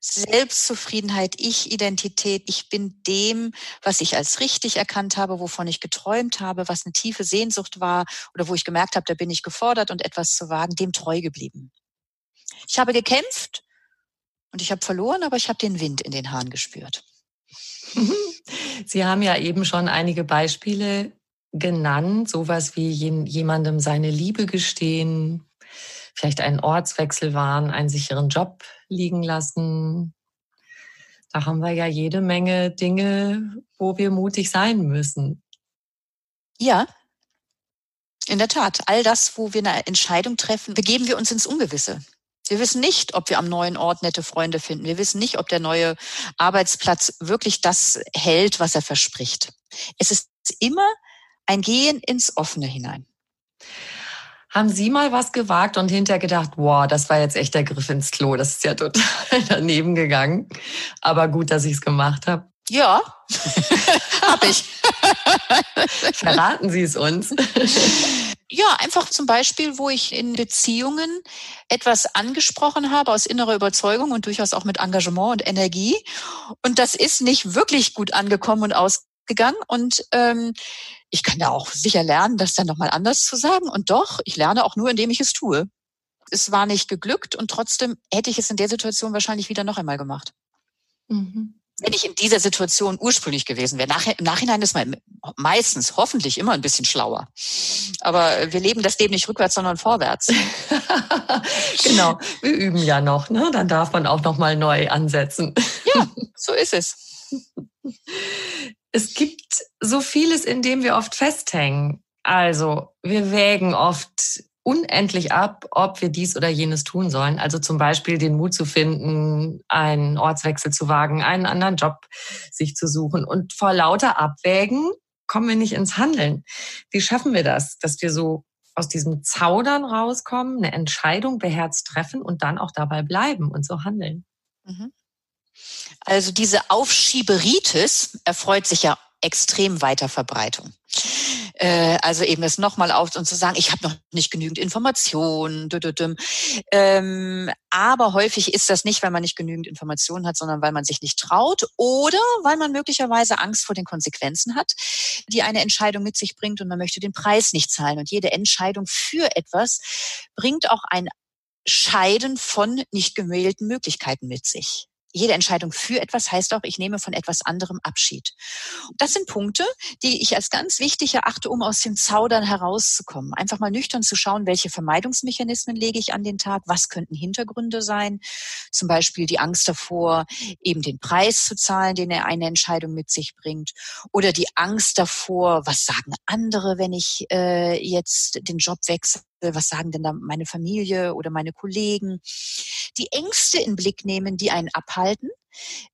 [0.00, 2.44] Selbstzufriedenheit, Ich-Identität.
[2.46, 6.92] Ich bin dem, was ich als richtig erkannt habe, wovon ich geträumt habe, was eine
[6.92, 10.48] tiefe Sehnsucht war oder wo ich gemerkt habe, da bin ich gefordert und etwas zu
[10.48, 11.70] wagen, dem treu geblieben.
[12.66, 13.62] Ich habe gekämpft
[14.52, 17.04] und ich habe verloren, aber ich habe den Wind in den Haaren gespürt.
[18.86, 21.12] Sie haben ja eben schon einige Beispiele
[21.52, 25.44] genannt, sowas wie jemandem seine Liebe gestehen,
[26.14, 30.14] vielleicht einen Ortswechsel waren, einen sicheren Job liegen lassen.
[31.32, 35.42] Da haben wir ja jede Menge Dinge, wo wir mutig sein müssen.
[36.58, 36.86] Ja,
[38.30, 38.80] in der Tat.
[38.86, 42.00] All das, wo wir eine Entscheidung treffen, begeben wir uns ins Ungewisse.
[42.46, 44.84] Wir wissen nicht, ob wir am neuen Ort nette Freunde finden.
[44.84, 45.96] Wir wissen nicht, ob der neue
[46.36, 49.52] Arbeitsplatz wirklich das hält, was er verspricht.
[49.98, 50.86] Es ist immer
[51.46, 53.06] ein Gehen ins Offene hinein.
[54.50, 57.88] Haben Sie mal was gewagt und hinterher gedacht, wow, das war jetzt echt der Griff
[57.88, 59.02] ins Klo, das ist ja total
[59.48, 60.48] daneben gegangen.
[61.00, 62.50] Aber gut, dass ich es gemacht habe.
[62.68, 63.00] Ja,
[64.22, 64.64] habe ich.
[66.14, 67.34] Verraten Sie es uns.
[68.48, 71.20] Ja, einfach zum Beispiel, wo ich in Beziehungen
[71.68, 75.96] etwas angesprochen habe aus innerer Überzeugung und durchaus auch mit Engagement und Energie.
[76.64, 79.56] Und das ist nicht wirklich gut angekommen und ausgegangen.
[79.66, 80.52] Und ähm,
[81.10, 83.68] ich kann da auch sicher lernen, das dann nochmal anders zu sagen.
[83.68, 85.68] Und doch, ich lerne auch nur, indem ich es tue.
[86.30, 89.78] Es war nicht geglückt und trotzdem hätte ich es in der Situation wahrscheinlich wieder noch
[89.78, 90.32] einmal gemacht.
[91.08, 91.54] Mhm.
[91.80, 93.88] Wenn ich in dieser Situation ursprünglich gewesen wäre.
[93.88, 94.96] Nach, Im Nachhinein ist man
[95.36, 97.28] meistens, hoffentlich immer ein bisschen schlauer.
[98.00, 100.28] Aber wir leben das Leben nicht rückwärts, sondern vorwärts.
[101.82, 103.50] genau, wir üben ja noch, ne?
[103.50, 105.54] Dann darf man auch noch mal neu ansetzen.
[105.94, 106.96] ja, so ist es
[108.92, 112.02] es gibt so vieles, in dem wir oft festhängen.
[112.22, 117.38] Also wir wägen oft unendlich ab, ob wir dies oder jenes tun sollen.
[117.38, 122.06] Also zum Beispiel den Mut zu finden, einen Ortswechsel zu wagen, einen anderen Job
[122.50, 123.24] sich zu suchen.
[123.24, 124.92] Und vor lauter Abwägen
[125.26, 126.44] kommen wir nicht ins Handeln.
[126.90, 132.22] Wie schaffen wir das, dass wir so aus diesem Zaudern rauskommen, eine Entscheidung beherzt treffen
[132.22, 134.24] und dann auch dabei bleiben und so handeln?
[134.64, 134.92] Mhm.
[136.00, 140.72] Also diese Aufschieberitis erfreut sich ja extrem weiter Verbreitung.
[141.54, 145.68] Äh, also eben es nochmal auf und zu sagen, ich habe noch nicht genügend Informationen.
[146.72, 150.84] Ähm, aber häufig ist das nicht, weil man nicht genügend Informationen hat, sondern weil man
[150.84, 154.72] sich nicht traut oder weil man möglicherweise Angst vor den Konsequenzen hat,
[155.28, 157.98] die eine Entscheidung mit sich bringt und man möchte den Preis nicht zahlen.
[157.98, 159.80] Und jede Entscheidung für etwas
[160.34, 161.08] bringt auch ein
[161.66, 164.89] Scheiden von nicht gewählten Möglichkeiten mit sich.
[165.12, 168.34] Jede Entscheidung für etwas heißt auch, ich nehme von etwas anderem Abschied.
[168.96, 169.64] Das sind Punkte,
[170.02, 173.34] die ich als ganz wichtig erachte, um aus dem Zaudern herauszukommen.
[173.34, 177.82] Einfach mal nüchtern zu schauen, welche Vermeidungsmechanismen lege ich an den Tag, was könnten Hintergründe
[177.82, 178.20] sein.
[178.70, 180.26] Zum Beispiel die Angst davor,
[180.62, 183.70] eben den Preis zu zahlen, den eine Entscheidung mit sich bringt.
[184.12, 189.68] Oder die Angst davor, was sagen andere, wenn ich äh, jetzt den Job wechsle was
[189.68, 192.20] sagen denn da meine Familie oder meine Kollegen,
[192.98, 195.30] die Ängste in Blick nehmen, die einen abhalten.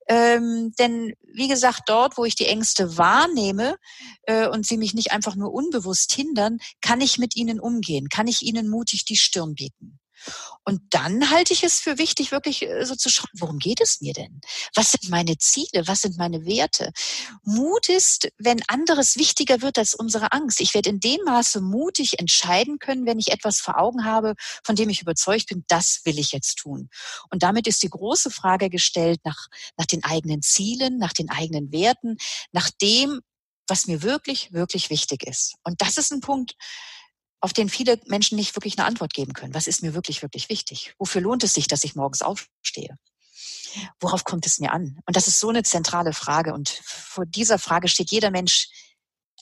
[0.08, 3.76] Ähm, denn wie gesagt, dort, wo ich die Ängste wahrnehme
[4.24, 8.26] äh, und sie mich nicht einfach nur unbewusst hindern, kann ich mit ihnen umgehen, kann
[8.26, 9.98] ich ihnen mutig die Stirn bieten.
[10.64, 14.00] Und dann halte ich es für wichtig, wirklich äh, so zu schauen, worum geht es
[14.00, 14.40] mir denn?
[14.74, 15.86] Was sind meine Ziele?
[15.86, 16.92] Was sind meine Werte?
[17.44, 20.60] Mut ist, wenn anderes wichtiger wird als unsere Angst.
[20.60, 24.34] Ich werde in dem Maße mutig entscheiden können, wenn ich etwas vor Augen habe,
[24.64, 26.88] von dem ich überzeugt bin, das will ich jetzt tun.
[27.30, 31.70] Und damit ist die große Frage gestellt nach, nach den eigenen Zielen, nach den eigenen
[31.72, 32.16] Werten,
[32.52, 33.20] nach dem,
[33.68, 35.54] was mir wirklich, wirklich wichtig ist.
[35.64, 36.54] Und das ist ein Punkt,
[37.40, 39.54] auf den viele Menschen nicht wirklich eine Antwort geben können.
[39.54, 40.94] Was ist mir wirklich, wirklich wichtig?
[40.98, 42.96] Wofür lohnt es sich, dass ich morgens aufstehe?
[44.00, 44.98] Worauf kommt es mir an?
[45.06, 46.54] Und das ist so eine zentrale Frage.
[46.54, 48.68] Und vor dieser Frage steht jeder Mensch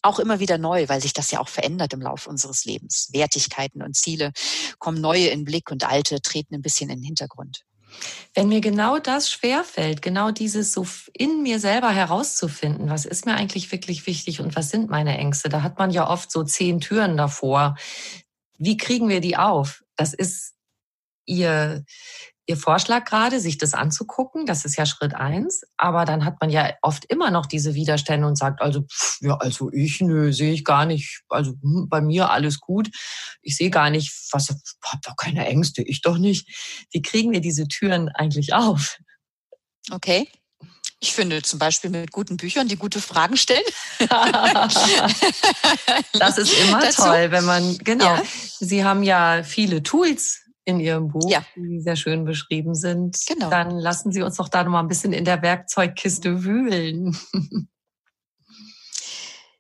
[0.02, 3.09] auch immer wieder neu, weil sich das ja auch verändert im Laufe unseres Lebens.
[3.12, 4.33] Wertigkeiten und Ziele
[4.78, 7.64] kommen neue in Blick und alte treten ein bisschen in den Hintergrund.
[8.35, 13.35] Wenn mir genau das schwerfällt, genau dieses so in mir selber herauszufinden, was ist mir
[13.35, 16.80] eigentlich wirklich wichtig und was sind meine Ängste, da hat man ja oft so zehn
[16.80, 17.76] Türen davor.
[18.59, 19.85] Wie kriegen wir die auf?
[19.96, 20.54] Das ist
[21.26, 21.85] ihr,
[22.46, 25.62] Ihr Vorschlag gerade, sich das anzugucken, das ist ja Schritt eins.
[25.78, 29.37] Aber dann hat man ja oft immer noch diese Widerstände und sagt, also, pff, ja,
[29.37, 31.22] also ich, nö, sehe ich gar nicht.
[31.30, 32.90] Also hm, bei mir alles gut.
[33.40, 36.46] Ich sehe gar nicht, was, hab doch keine Ängste, ich doch nicht.
[36.92, 38.98] Wie kriegen wir diese Türen eigentlich auf?
[39.90, 40.28] Okay.
[41.00, 43.61] Ich finde zum Beispiel mit guten Büchern, die gute Fragen stellen.
[46.14, 47.02] das ist immer Dazu?
[47.02, 48.07] toll, wenn man, genau.
[48.07, 48.22] Ja.
[48.59, 51.44] Sie haben ja viele Tools in Ihrem Buch, ja.
[51.57, 53.18] die sehr schön beschrieben sind.
[53.27, 53.50] Genau.
[53.50, 57.16] Dann lassen Sie uns doch da noch mal ein bisschen in der Werkzeugkiste wühlen.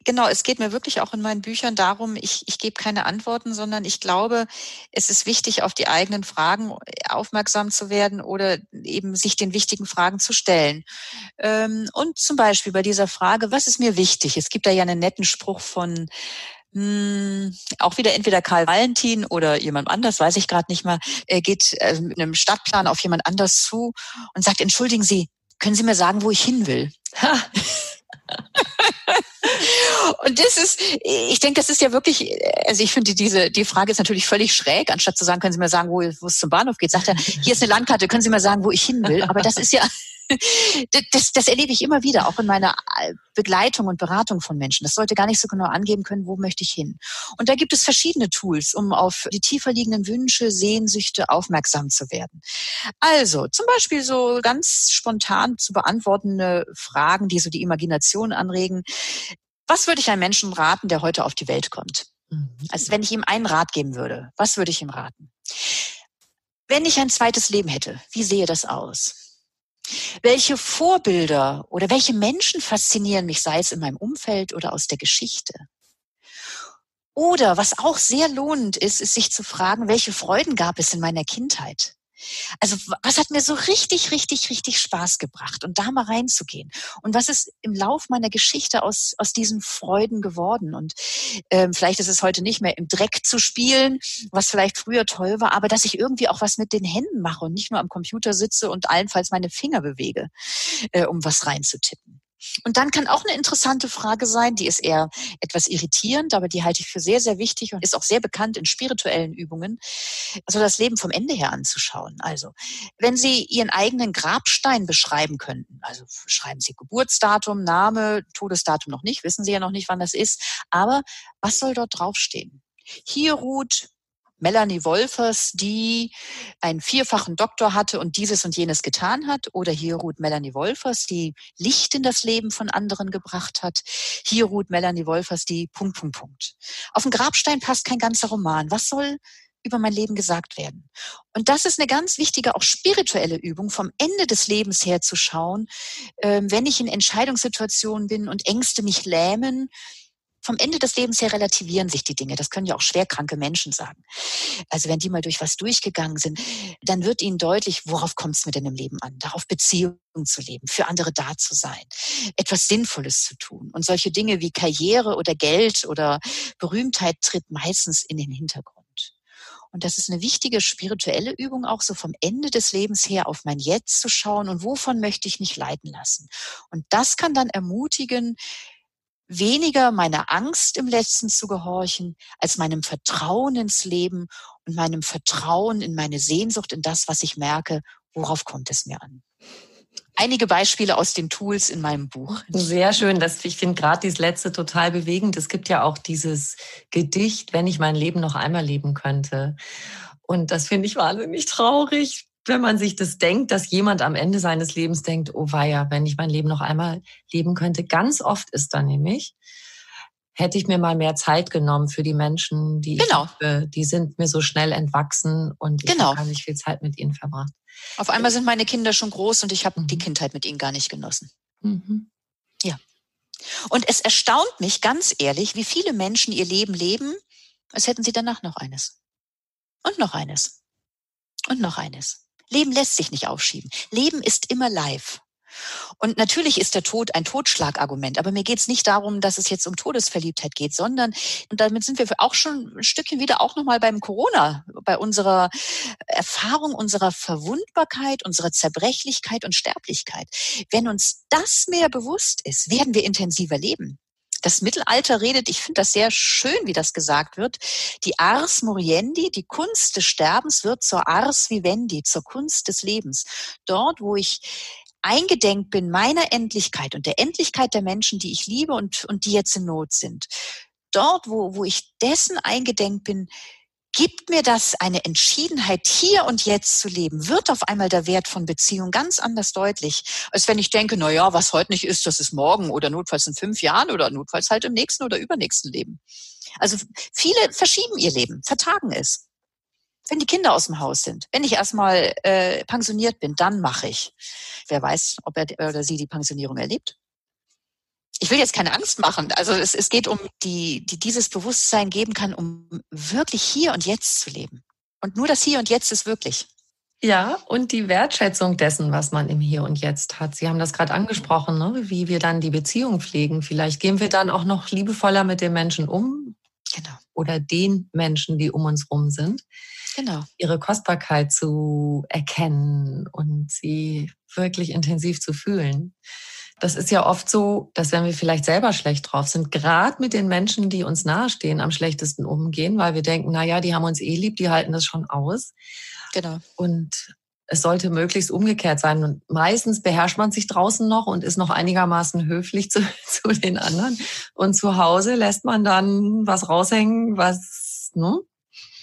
[0.04, 3.54] Genau, es geht mir wirklich auch in meinen Büchern darum, ich, ich gebe keine Antworten,
[3.54, 4.46] sondern ich glaube,
[4.92, 6.74] es ist wichtig, auf die eigenen Fragen
[7.08, 10.84] aufmerksam zu werden oder eben sich den wichtigen Fragen zu stellen.
[11.38, 14.36] Ähm, und zum Beispiel bei dieser Frage, was ist mir wichtig?
[14.36, 16.06] Es gibt da ja einen netten Spruch von
[16.74, 21.40] hm, auch wieder entweder Karl Valentin oder jemand anders, weiß ich gerade nicht mehr, er
[21.40, 23.92] geht äh, mit einem Stadtplan auf jemand anders zu
[24.34, 25.28] und sagt, entschuldigen Sie,
[25.60, 26.90] können Sie mir sagen, wo ich hin will?
[30.24, 33.92] und das ist, ich denke, das ist ja wirklich, also ich finde diese, die Frage
[33.92, 34.90] ist natürlich völlig schräg.
[34.90, 37.14] Anstatt zu sagen, können Sie mir sagen, wo, wo es zum Bahnhof geht, sagt er,
[37.16, 39.22] hier ist eine Landkarte, können Sie mir sagen, wo ich hin will?
[39.22, 39.86] Aber das ist ja,
[41.12, 44.84] das, das erlebe ich immer wieder, auch in meiner äh, Begleitung und Beratung von Menschen.
[44.84, 46.98] Das sollte gar nicht so genau angeben können, wo möchte ich hin.
[47.38, 52.10] Und da gibt es verschiedene Tools, um auf die tiefer liegenden Wünsche, Sehnsüchte aufmerksam zu
[52.10, 52.40] werden.
[53.00, 58.82] Also zum Beispiel so ganz spontan zu beantwortende Fragen, die so die Imagination anregen.
[59.66, 62.06] Was würde ich einem Menschen raten, der heute auf die Welt kommt?
[62.30, 62.56] Mhm.
[62.70, 65.30] Also wenn ich ihm einen Rat geben würde, was würde ich ihm raten?
[66.68, 69.23] Wenn ich ein zweites Leben hätte, wie sehe das aus?
[70.22, 74.98] Welche Vorbilder oder welche Menschen faszinieren mich, sei es in meinem Umfeld oder aus der
[74.98, 75.54] Geschichte?
[77.14, 81.00] Oder was auch sehr lohnend ist, ist sich zu fragen, welche Freuden gab es in
[81.00, 81.94] meiner Kindheit?
[82.60, 86.70] Also was hat mir so richtig, richtig, richtig Spaß gebracht und da mal reinzugehen?
[87.02, 90.74] Und was ist im Lauf meiner Geschichte aus, aus diesen Freuden geworden?
[90.74, 90.94] Und
[91.50, 93.98] ähm, vielleicht ist es heute nicht mehr im Dreck zu spielen,
[94.30, 97.44] was vielleicht früher toll war, aber dass ich irgendwie auch was mit den Händen mache
[97.44, 100.28] und nicht nur am Computer sitze und allenfalls meine Finger bewege,
[100.92, 102.23] äh, um was reinzutippen.
[102.64, 105.08] Und dann kann auch eine interessante Frage sein, die ist eher
[105.40, 108.56] etwas irritierend, aber die halte ich für sehr, sehr wichtig und ist auch sehr bekannt
[108.56, 109.78] in spirituellen Übungen,
[110.46, 112.16] also das Leben vom Ende her anzuschauen.
[112.20, 112.52] Also,
[112.98, 119.24] wenn Sie Ihren eigenen Grabstein beschreiben könnten, also schreiben Sie Geburtsdatum, Name, Todesdatum noch nicht,
[119.24, 121.02] wissen Sie ja noch nicht, wann das ist, aber
[121.40, 122.62] was soll dort draufstehen?
[123.06, 123.88] Hier ruht
[124.44, 126.12] Melanie Wolfers, die
[126.60, 129.48] einen vierfachen Doktor hatte und dieses und jenes getan hat.
[129.54, 133.80] Oder hier ruht Melanie Wolfers, die Licht in das Leben von anderen gebracht hat.
[134.26, 136.54] Hier ruht Melanie Wolfers, die Punkt, Punkt, Punkt.
[136.92, 138.70] Auf den Grabstein passt kein ganzer Roman.
[138.70, 139.16] Was soll
[139.66, 140.90] über mein Leben gesagt werden.
[141.34, 145.16] Und das ist eine ganz wichtige, auch spirituelle Übung, vom Ende des Lebens her zu
[145.16, 145.68] schauen,
[146.22, 149.70] ähm, wenn ich in Entscheidungssituationen bin und Ängste mich lähmen,
[150.44, 152.36] vom Ende des Lebens her relativieren sich die Dinge.
[152.36, 154.04] Das können ja auch schwerkranke Menschen sagen.
[154.68, 156.38] Also wenn die mal durch was durchgegangen sind,
[156.82, 159.18] dann wird ihnen deutlich, worauf kommt es mir denn im Leben an?
[159.18, 161.82] Darauf Beziehungen zu leben, für andere da zu sein,
[162.36, 163.70] etwas Sinnvolles zu tun.
[163.72, 166.20] Und solche Dinge wie Karriere oder Geld oder
[166.58, 168.84] Berühmtheit tritt meistens in den Hintergrund.
[169.74, 173.44] Und das ist eine wichtige spirituelle Übung, auch so vom Ende des Lebens her auf
[173.44, 176.28] mein Jetzt zu schauen und wovon möchte ich mich leiten lassen.
[176.70, 178.36] Und das kann dann ermutigen,
[179.28, 184.26] weniger meiner Angst im Letzten zu gehorchen, als meinem Vertrauen ins Leben
[184.66, 187.80] und meinem Vertrauen in meine Sehnsucht, in das, was ich merke,
[188.14, 189.22] worauf kommt es mir an.
[190.16, 192.40] Einige Beispiele aus den Tools in meinem Buch.
[192.48, 193.18] Sehr schön.
[193.18, 195.36] Das, ich finde gerade dieses letzte total bewegend.
[195.36, 196.56] Es gibt ja auch dieses
[196.90, 199.56] Gedicht, wenn ich mein Leben noch einmal leben könnte.
[200.22, 204.38] Und das finde ich wahnsinnig traurig, wenn man sich das denkt, dass jemand am Ende
[204.38, 207.02] seines Lebens denkt, oh weia, wenn ich mein Leben noch einmal
[207.32, 207.84] leben könnte.
[207.84, 209.34] Ganz oft ist da nämlich,
[210.34, 213.24] hätte ich mir mal mehr Zeit genommen für die Menschen, die genau.
[213.24, 216.06] ich liebe, die sind mir so schnell entwachsen und ich genau.
[216.06, 217.52] habe gar nicht viel Zeit mit ihnen verbracht.
[217.96, 219.86] Auf einmal sind meine Kinder schon groß und ich habe mhm.
[219.86, 221.30] die Kindheit mit ihnen gar nicht genossen.
[221.60, 222.10] Mhm.
[222.62, 222.78] Ja.
[223.70, 227.14] Und es erstaunt mich ganz ehrlich, wie viele Menschen ihr Leben leben,
[227.72, 229.00] als hätten sie danach noch eines.
[229.82, 230.62] Und noch eines.
[231.48, 232.23] Und noch eines.
[232.48, 233.70] Leben lässt sich nicht aufschieben.
[233.90, 235.20] Leben ist immer live.
[235.98, 239.50] Und natürlich ist der Tod ein Totschlagargument, aber mir geht es nicht darum, dass es
[239.50, 241.12] jetzt um Todesverliebtheit geht, sondern,
[241.50, 245.50] und damit sind wir auch schon ein Stückchen wieder auch nochmal beim Corona, bei unserer
[246.06, 250.28] Erfahrung unserer Verwundbarkeit, unserer Zerbrechlichkeit und Sterblichkeit.
[250.70, 253.98] Wenn uns das mehr bewusst ist, werden wir intensiver leben.
[254.44, 257.56] Das Mittelalter redet, ich finde das sehr schön, wie das gesagt wird,
[258.04, 263.24] die Ars Moriendi, die Kunst des Sterbens wird zur Ars Vivendi, zur Kunst des Lebens.
[263.64, 264.40] Dort, wo ich
[265.00, 269.32] eingedenk bin meiner Endlichkeit und der Endlichkeit der Menschen, die ich liebe und, und die
[269.32, 270.26] jetzt in Not sind.
[270.92, 273.28] Dort, wo, wo ich dessen eingedenk bin,
[273.94, 278.28] gibt mir das eine Entschiedenheit, hier und jetzt zu leben, wird auf einmal der Wert
[278.28, 280.02] von Beziehung ganz anders deutlich,
[280.32, 283.26] als wenn ich denke, na ja, was heute nicht ist, das ist morgen oder notfalls
[283.26, 286.00] in fünf Jahren oder notfalls halt im nächsten oder übernächsten Leben.
[286.58, 286.76] Also
[287.12, 289.28] viele verschieben ihr Leben, vertagen es.
[290.08, 293.88] Wenn die Kinder aus dem Haus sind, wenn ich erstmal äh, pensioniert bin, dann mache
[293.88, 294.12] ich.
[294.68, 296.98] Wer weiß, ob er oder sie die Pensionierung erlebt
[298.20, 299.28] ich will jetzt keine Angst machen.
[299.32, 303.86] Also es, es geht um die, die dieses Bewusstsein geben kann, um wirklich hier und
[303.86, 304.62] jetzt zu leben.
[305.04, 306.46] Und nur das Hier und Jetzt ist wirklich.
[307.02, 310.34] Ja, und die Wertschätzung dessen, was man im Hier und Jetzt hat.
[310.34, 311.82] Sie haben das gerade angesprochen, ne?
[311.90, 313.42] wie wir dann die Beziehung pflegen.
[313.42, 316.36] Vielleicht gehen wir dann auch noch liebevoller mit den Menschen um.
[316.74, 316.96] Genau.
[317.12, 319.42] Oder den Menschen, die um uns rum sind.
[319.94, 320.24] Genau.
[320.38, 325.94] Ihre Kostbarkeit zu erkennen und sie wirklich intensiv zu fühlen.
[326.60, 330.12] Das ist ja oft so, dass wenn wir vielleicht selber schlecht drauf sind, gerade mit
[330.12, 333.84] den Menschen, die uns nahestehen, am schlechtesten umgehen, weil wir denken, na ja, die haben
[333.84, 335.52] uns eh lieb, die halten das schon aus.
[336.12, 336.38] Genau.
[336.56, 339.04] Und es sollte möglichst umgekehrt sein.
[339.04, 343.58] Und meistens beherrscht man sich draußen noch und ist noch einigermaßen höflich zu, zu den
[343.58, 343.98] anderen.
[344.34, 348.20] Und zu Hause lässt man dann was raushängen, was, ne?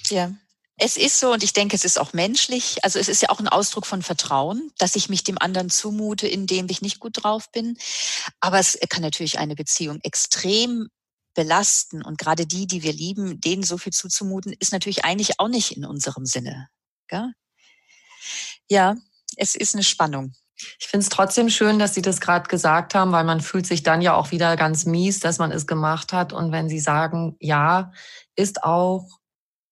[0.09, 0.31] Ja.
[0.77, 2.83] Es ist so und ich denke, es ist auch menschlich.
[2.83, 6.27] Also es ist ja auch ein Ausdruck von Vertrauen, dass ich mich dem anderen zumute,
[6.27, 7.77] indem ich nicht gut drauf bin.
[8.39, 10.89] Aber es kann natürlich eine Beziehung extrem
[11.33, 15.47] belasten und gerade die, die wir lieben, denen so viel zuzumuten, ist natürlich eigentlich auch
[15.47, 16.67] nicht in unserem Sinne.
[17.07, 17.31] Gell?
[18.69, 18.95] Ja,
[19.37, 20.33] es ist eine Spannung.
[20.79, 23.81] Ich finde es trotzdem schön, dass Sie das gerade gesagt haben, weil man fühlt sich
[23.81, 26.33] dann ja auch wieder ganz mies, dass man es gemacht hat.
[26.33, 27.91] Und wenn Sie sagen, ja,
[28.35, 29.07] ist auch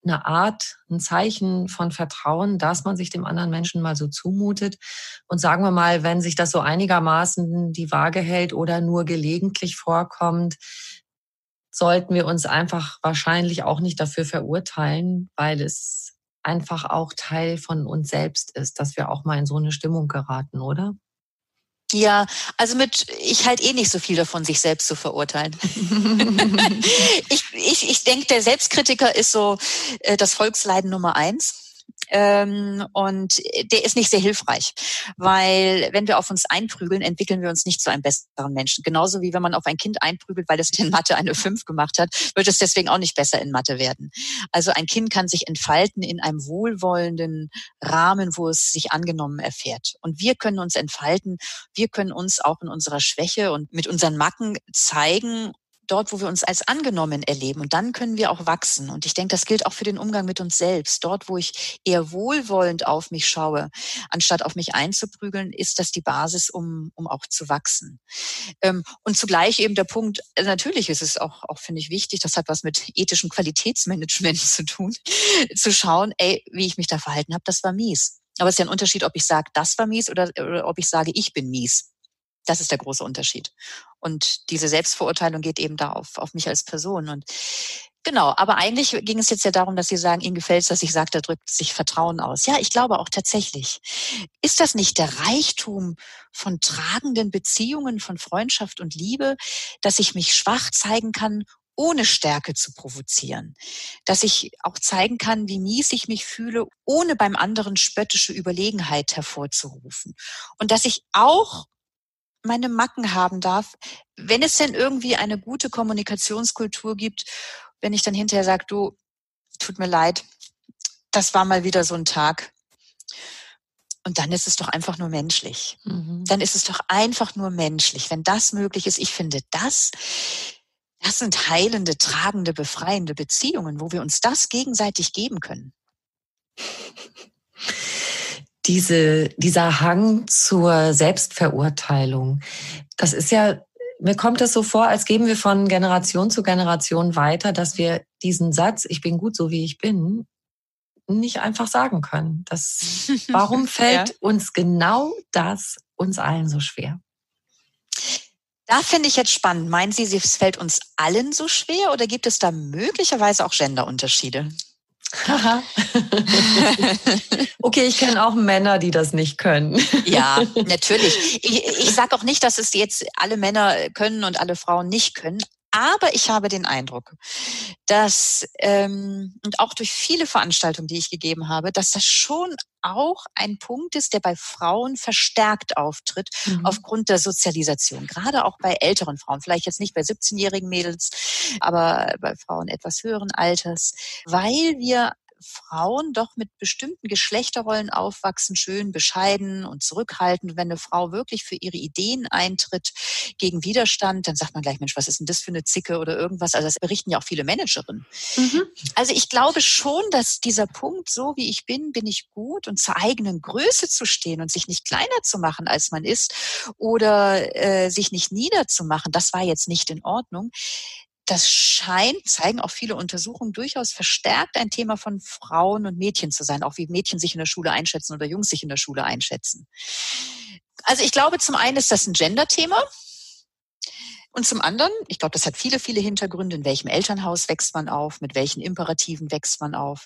[0.04, 4.78] eine Art, ein Zeichen von Vertrauen, dass man sich dem anderen Menschen mal so zumutet.
[5.28, 9.76] Und sagen wir mal, wenn sich das so einigermaßen die Waage hält oder nur gelegentlich
[9.76, 10.56] vorkommt,
[11.72, 17.86] sollten wir uns einfach wahrscheinlich auch nicht dafür verurteilen, weil es einfach auch Teil von
[17.86, 20.94] uns selbst ist, dass wir auch mal in so eine Stimmung geraten, oder?
[21.92, 25.56] Ja, also mit, ich halte eh nicht so viel davon, sich selbst zu verurteilen.
[27.30, 29.58] ich ich, ich denke, der Selbstkritiker ist so
[30.02, 31.69] äh, das Volksleiden Nummer eins.
[32.10, 33.40] Ähm, und
[33.72, 34.74] der ist nicht sehr hilfreich,
[35.18, 38.84] weil wenn wir auf uns einprügeln, entwickeln wir uns nicht zu einem besseren Menschen.
[38.84, 42.00] Genauso wie wenn man auf ein Kind einprügelt, weil es in Mathe eine 5 gemacht
[42.00, 44.12] hat, wird es deswegen auch nicht besser in Mathe werden.
[44.52, 47.50] Also ein Kind kann sich entfalten in einem wohlwollenden
[47.82, 49.94] Rahmen, wo es sich angenommen erfährt.
[50.02, 51.38] Und wir können uns entfalten,
[51.74, 55.52] wir können uns auch in unserer Schwäche und mit unseren Macken zeigen
[55.92, 57.62] dort, wo wir uns als angenommen erleben.
[57.62, 58.90] Und dann können wir auch wachsen.
[58.90, 61.04] Und ich denke, das gilt auch für den Umgang mit uns selbst.
[61.04, 63.70] Dort, wo ich eher wohlwollend auf mich schaue,
[64.10, 68.00] anstatt auf mich einzuprügeln, ist das die Basis, um, um auch zu wachsen.
[68.62, 72.20] Ähm, und zugleich eben der Punkt, äh, natürlich ist es auch, auch finde ich, wichtig,
[72.20, 74.94] das hat was mit ethischem Qualitätsmanagement zu tun,
[75.56, 78.20] zu schauen, ey, wie ich mich da verhalten habe, das war mies.
[78.40, 80.80] Aber es ist ja ein Unterschied, ob ich sage, das war mies oder, oder ob
[80.80, 81.92] ich sage, ich bin mies.
[82.46, 83.52] Das ist der große Unterschied.
[84.00, 87.10] Und diese Selbstverurteilung geht eben da auf, auf mich als Person.
[87.10, 87.26] Und
[88.04, 90.82] Genau, aber eigentlich ging es jetzt ja darum, dass Sie sagen, Ihnen gefällt es, dass
[90.82, 92.46] ich sage, da drückt sich Vertrauen aus.
[92.46, 93.80] Ja, ich glaube auch tatsächlich.
[94.42, 95.96] Ist das nicht der Reichtum
[96.32, 99.36] von tragenden Beziehungen, von Freundschaft und Liebe,
[99.82, 101.44] dass ich mich schwach zeigen kann,
[101.76, 103.54] ohne Stärke zu provozieren?
[104.06, 109.18] Dass ich auch zeigen kann, wie mies ich mich fühle, ohne beim anderen spöttische Überlegenheit
[109.18, 110.16] hervorzurufen.
[110.58, 111.66] Und dass ich auch
[112.44, 113.76] meine Macken haben darf,
[114.16, 117.26] wenn es denn irgendwie eine gute Kommunikationskultur gibt,
[117.82, 118.98] wenn ich dann hinterher sage, du,
[119.60, 120.24] tut mir leid,
[121.12, 122.54] das war mal wieder so ein Tag.
[124.06, 125.78] Und dann ist es doch einfach nur menschlich.
[125.84, 126.24] Mhm.
[126.26, 128.98] Dann ist es doch einfach nur menschlich, wenn das möglich ist.
[128.98, 129.92] Ich finde, das,
[131.00, 135.74] das sind heilende, tragende, befreiende Beziehungen, wo wir uns das gegenseitig geben können.
[138.70, 142.40] Diese, dieser Hang zur Selbstverurteilung,
[142.96, 143.60] das ist ja
[144.00, 148.04] mir kommt es so vor, als geben wir von Generation zu Generation weiter, dass wir
[148.24, 150.26] diesen Satz, ich bin gut so wie ich bin,
[151.08, 152.46] nicht einfach sagen können.
[152.48, 154.16] Das, warum fällt ja.
[154.22, 157.00] uns genau das uns allen so schwer?
[158.68, 159.70] Da finde ich jetzt spannend.
[159.70, 164.50] Meinen Sie, es fällt uns allen so schwer oder gibt es da möglicherweise auch Genderunterschiede?
[167.62, 169.82] okay, ich kenne auch Männer, die das nicht können.
[170.06, 171.44] ja, natürlich.
[171.44, 175.16] Ich, ich sage auch nicht, dass es jetzt alle Männer können und alle Frauen nicht
[175.16, 175.42] können.
[175.72, 177.14] Aber ich habe den Eindruck,
[177.86, 183.26] dass, ähm, und auch durch viele Veranstaltungen, die ich gegeben habe, dass das schon auch
[183.36, 186.66] ein Punkt ist, der bei Frauen verstärkt auftritt, mhm.
[186.66, 188.08] aufgrund der Sozialisation.
[188.08, 191.10] Gerade auch bei älteren Frauen, vielleicht jetzt nicht bei 17-jährigen Mädels,
[191.60, 193.94] aber bei Frauen etwas höheren Alters,
[194.26, 200.56] weil wir Frauen doch mit bestimmten Geschlechterrollen aufwachsen, schön bescheiden und zurückhaltend.
[200.56, 202.92] Wenn eine Frau wirklich für ihre Ideen eintritt
[203.38, 206.18] gegen Widerstand, dann sagt man gleich, Mensch, was ist denn das für eine Zicke oder
[206.18, 206.54] irgendwas?
[206.54, 208.06] Also das berichten ja auch viele Managerinnen.
[208.38, 208.64] Mhm.
[208.96, 212.80] Also ich glaube schon, dass dieser Punkt, so wie ich bin, bin ich gut und
[212.80, 216.34] zur eigenen Größe zu stehen und sich nicht kleiner zu machen, als man ist
[216.78, 220.52] oder äh, sich nicht niederzumachen, das war jetzt nicht in Ordnung
[221.30, 226.44] das scheint, zeigen auch viele Untersuchungen, durchaus verstärkt ein Thema von Frauen und Mädchen zu
[226.44, 229.04] sein, auch wie Mädchen sich in der Schule einschätzen oder Jungs sich in der Schule
[229.04, 229.68] einschätzen.
[230.84, 232.82] Also ich glaube, zum einen ist das ein Gender-Thema.
[234.32, 236.56] Und zum anderen, ich glaube, das hat viele, viele Hintergründe.
[236.56, 238.22] In welchem Elternhaus wächst man auf?
[238.22, 240.06] Mit welchen Imperativen wächst man auf?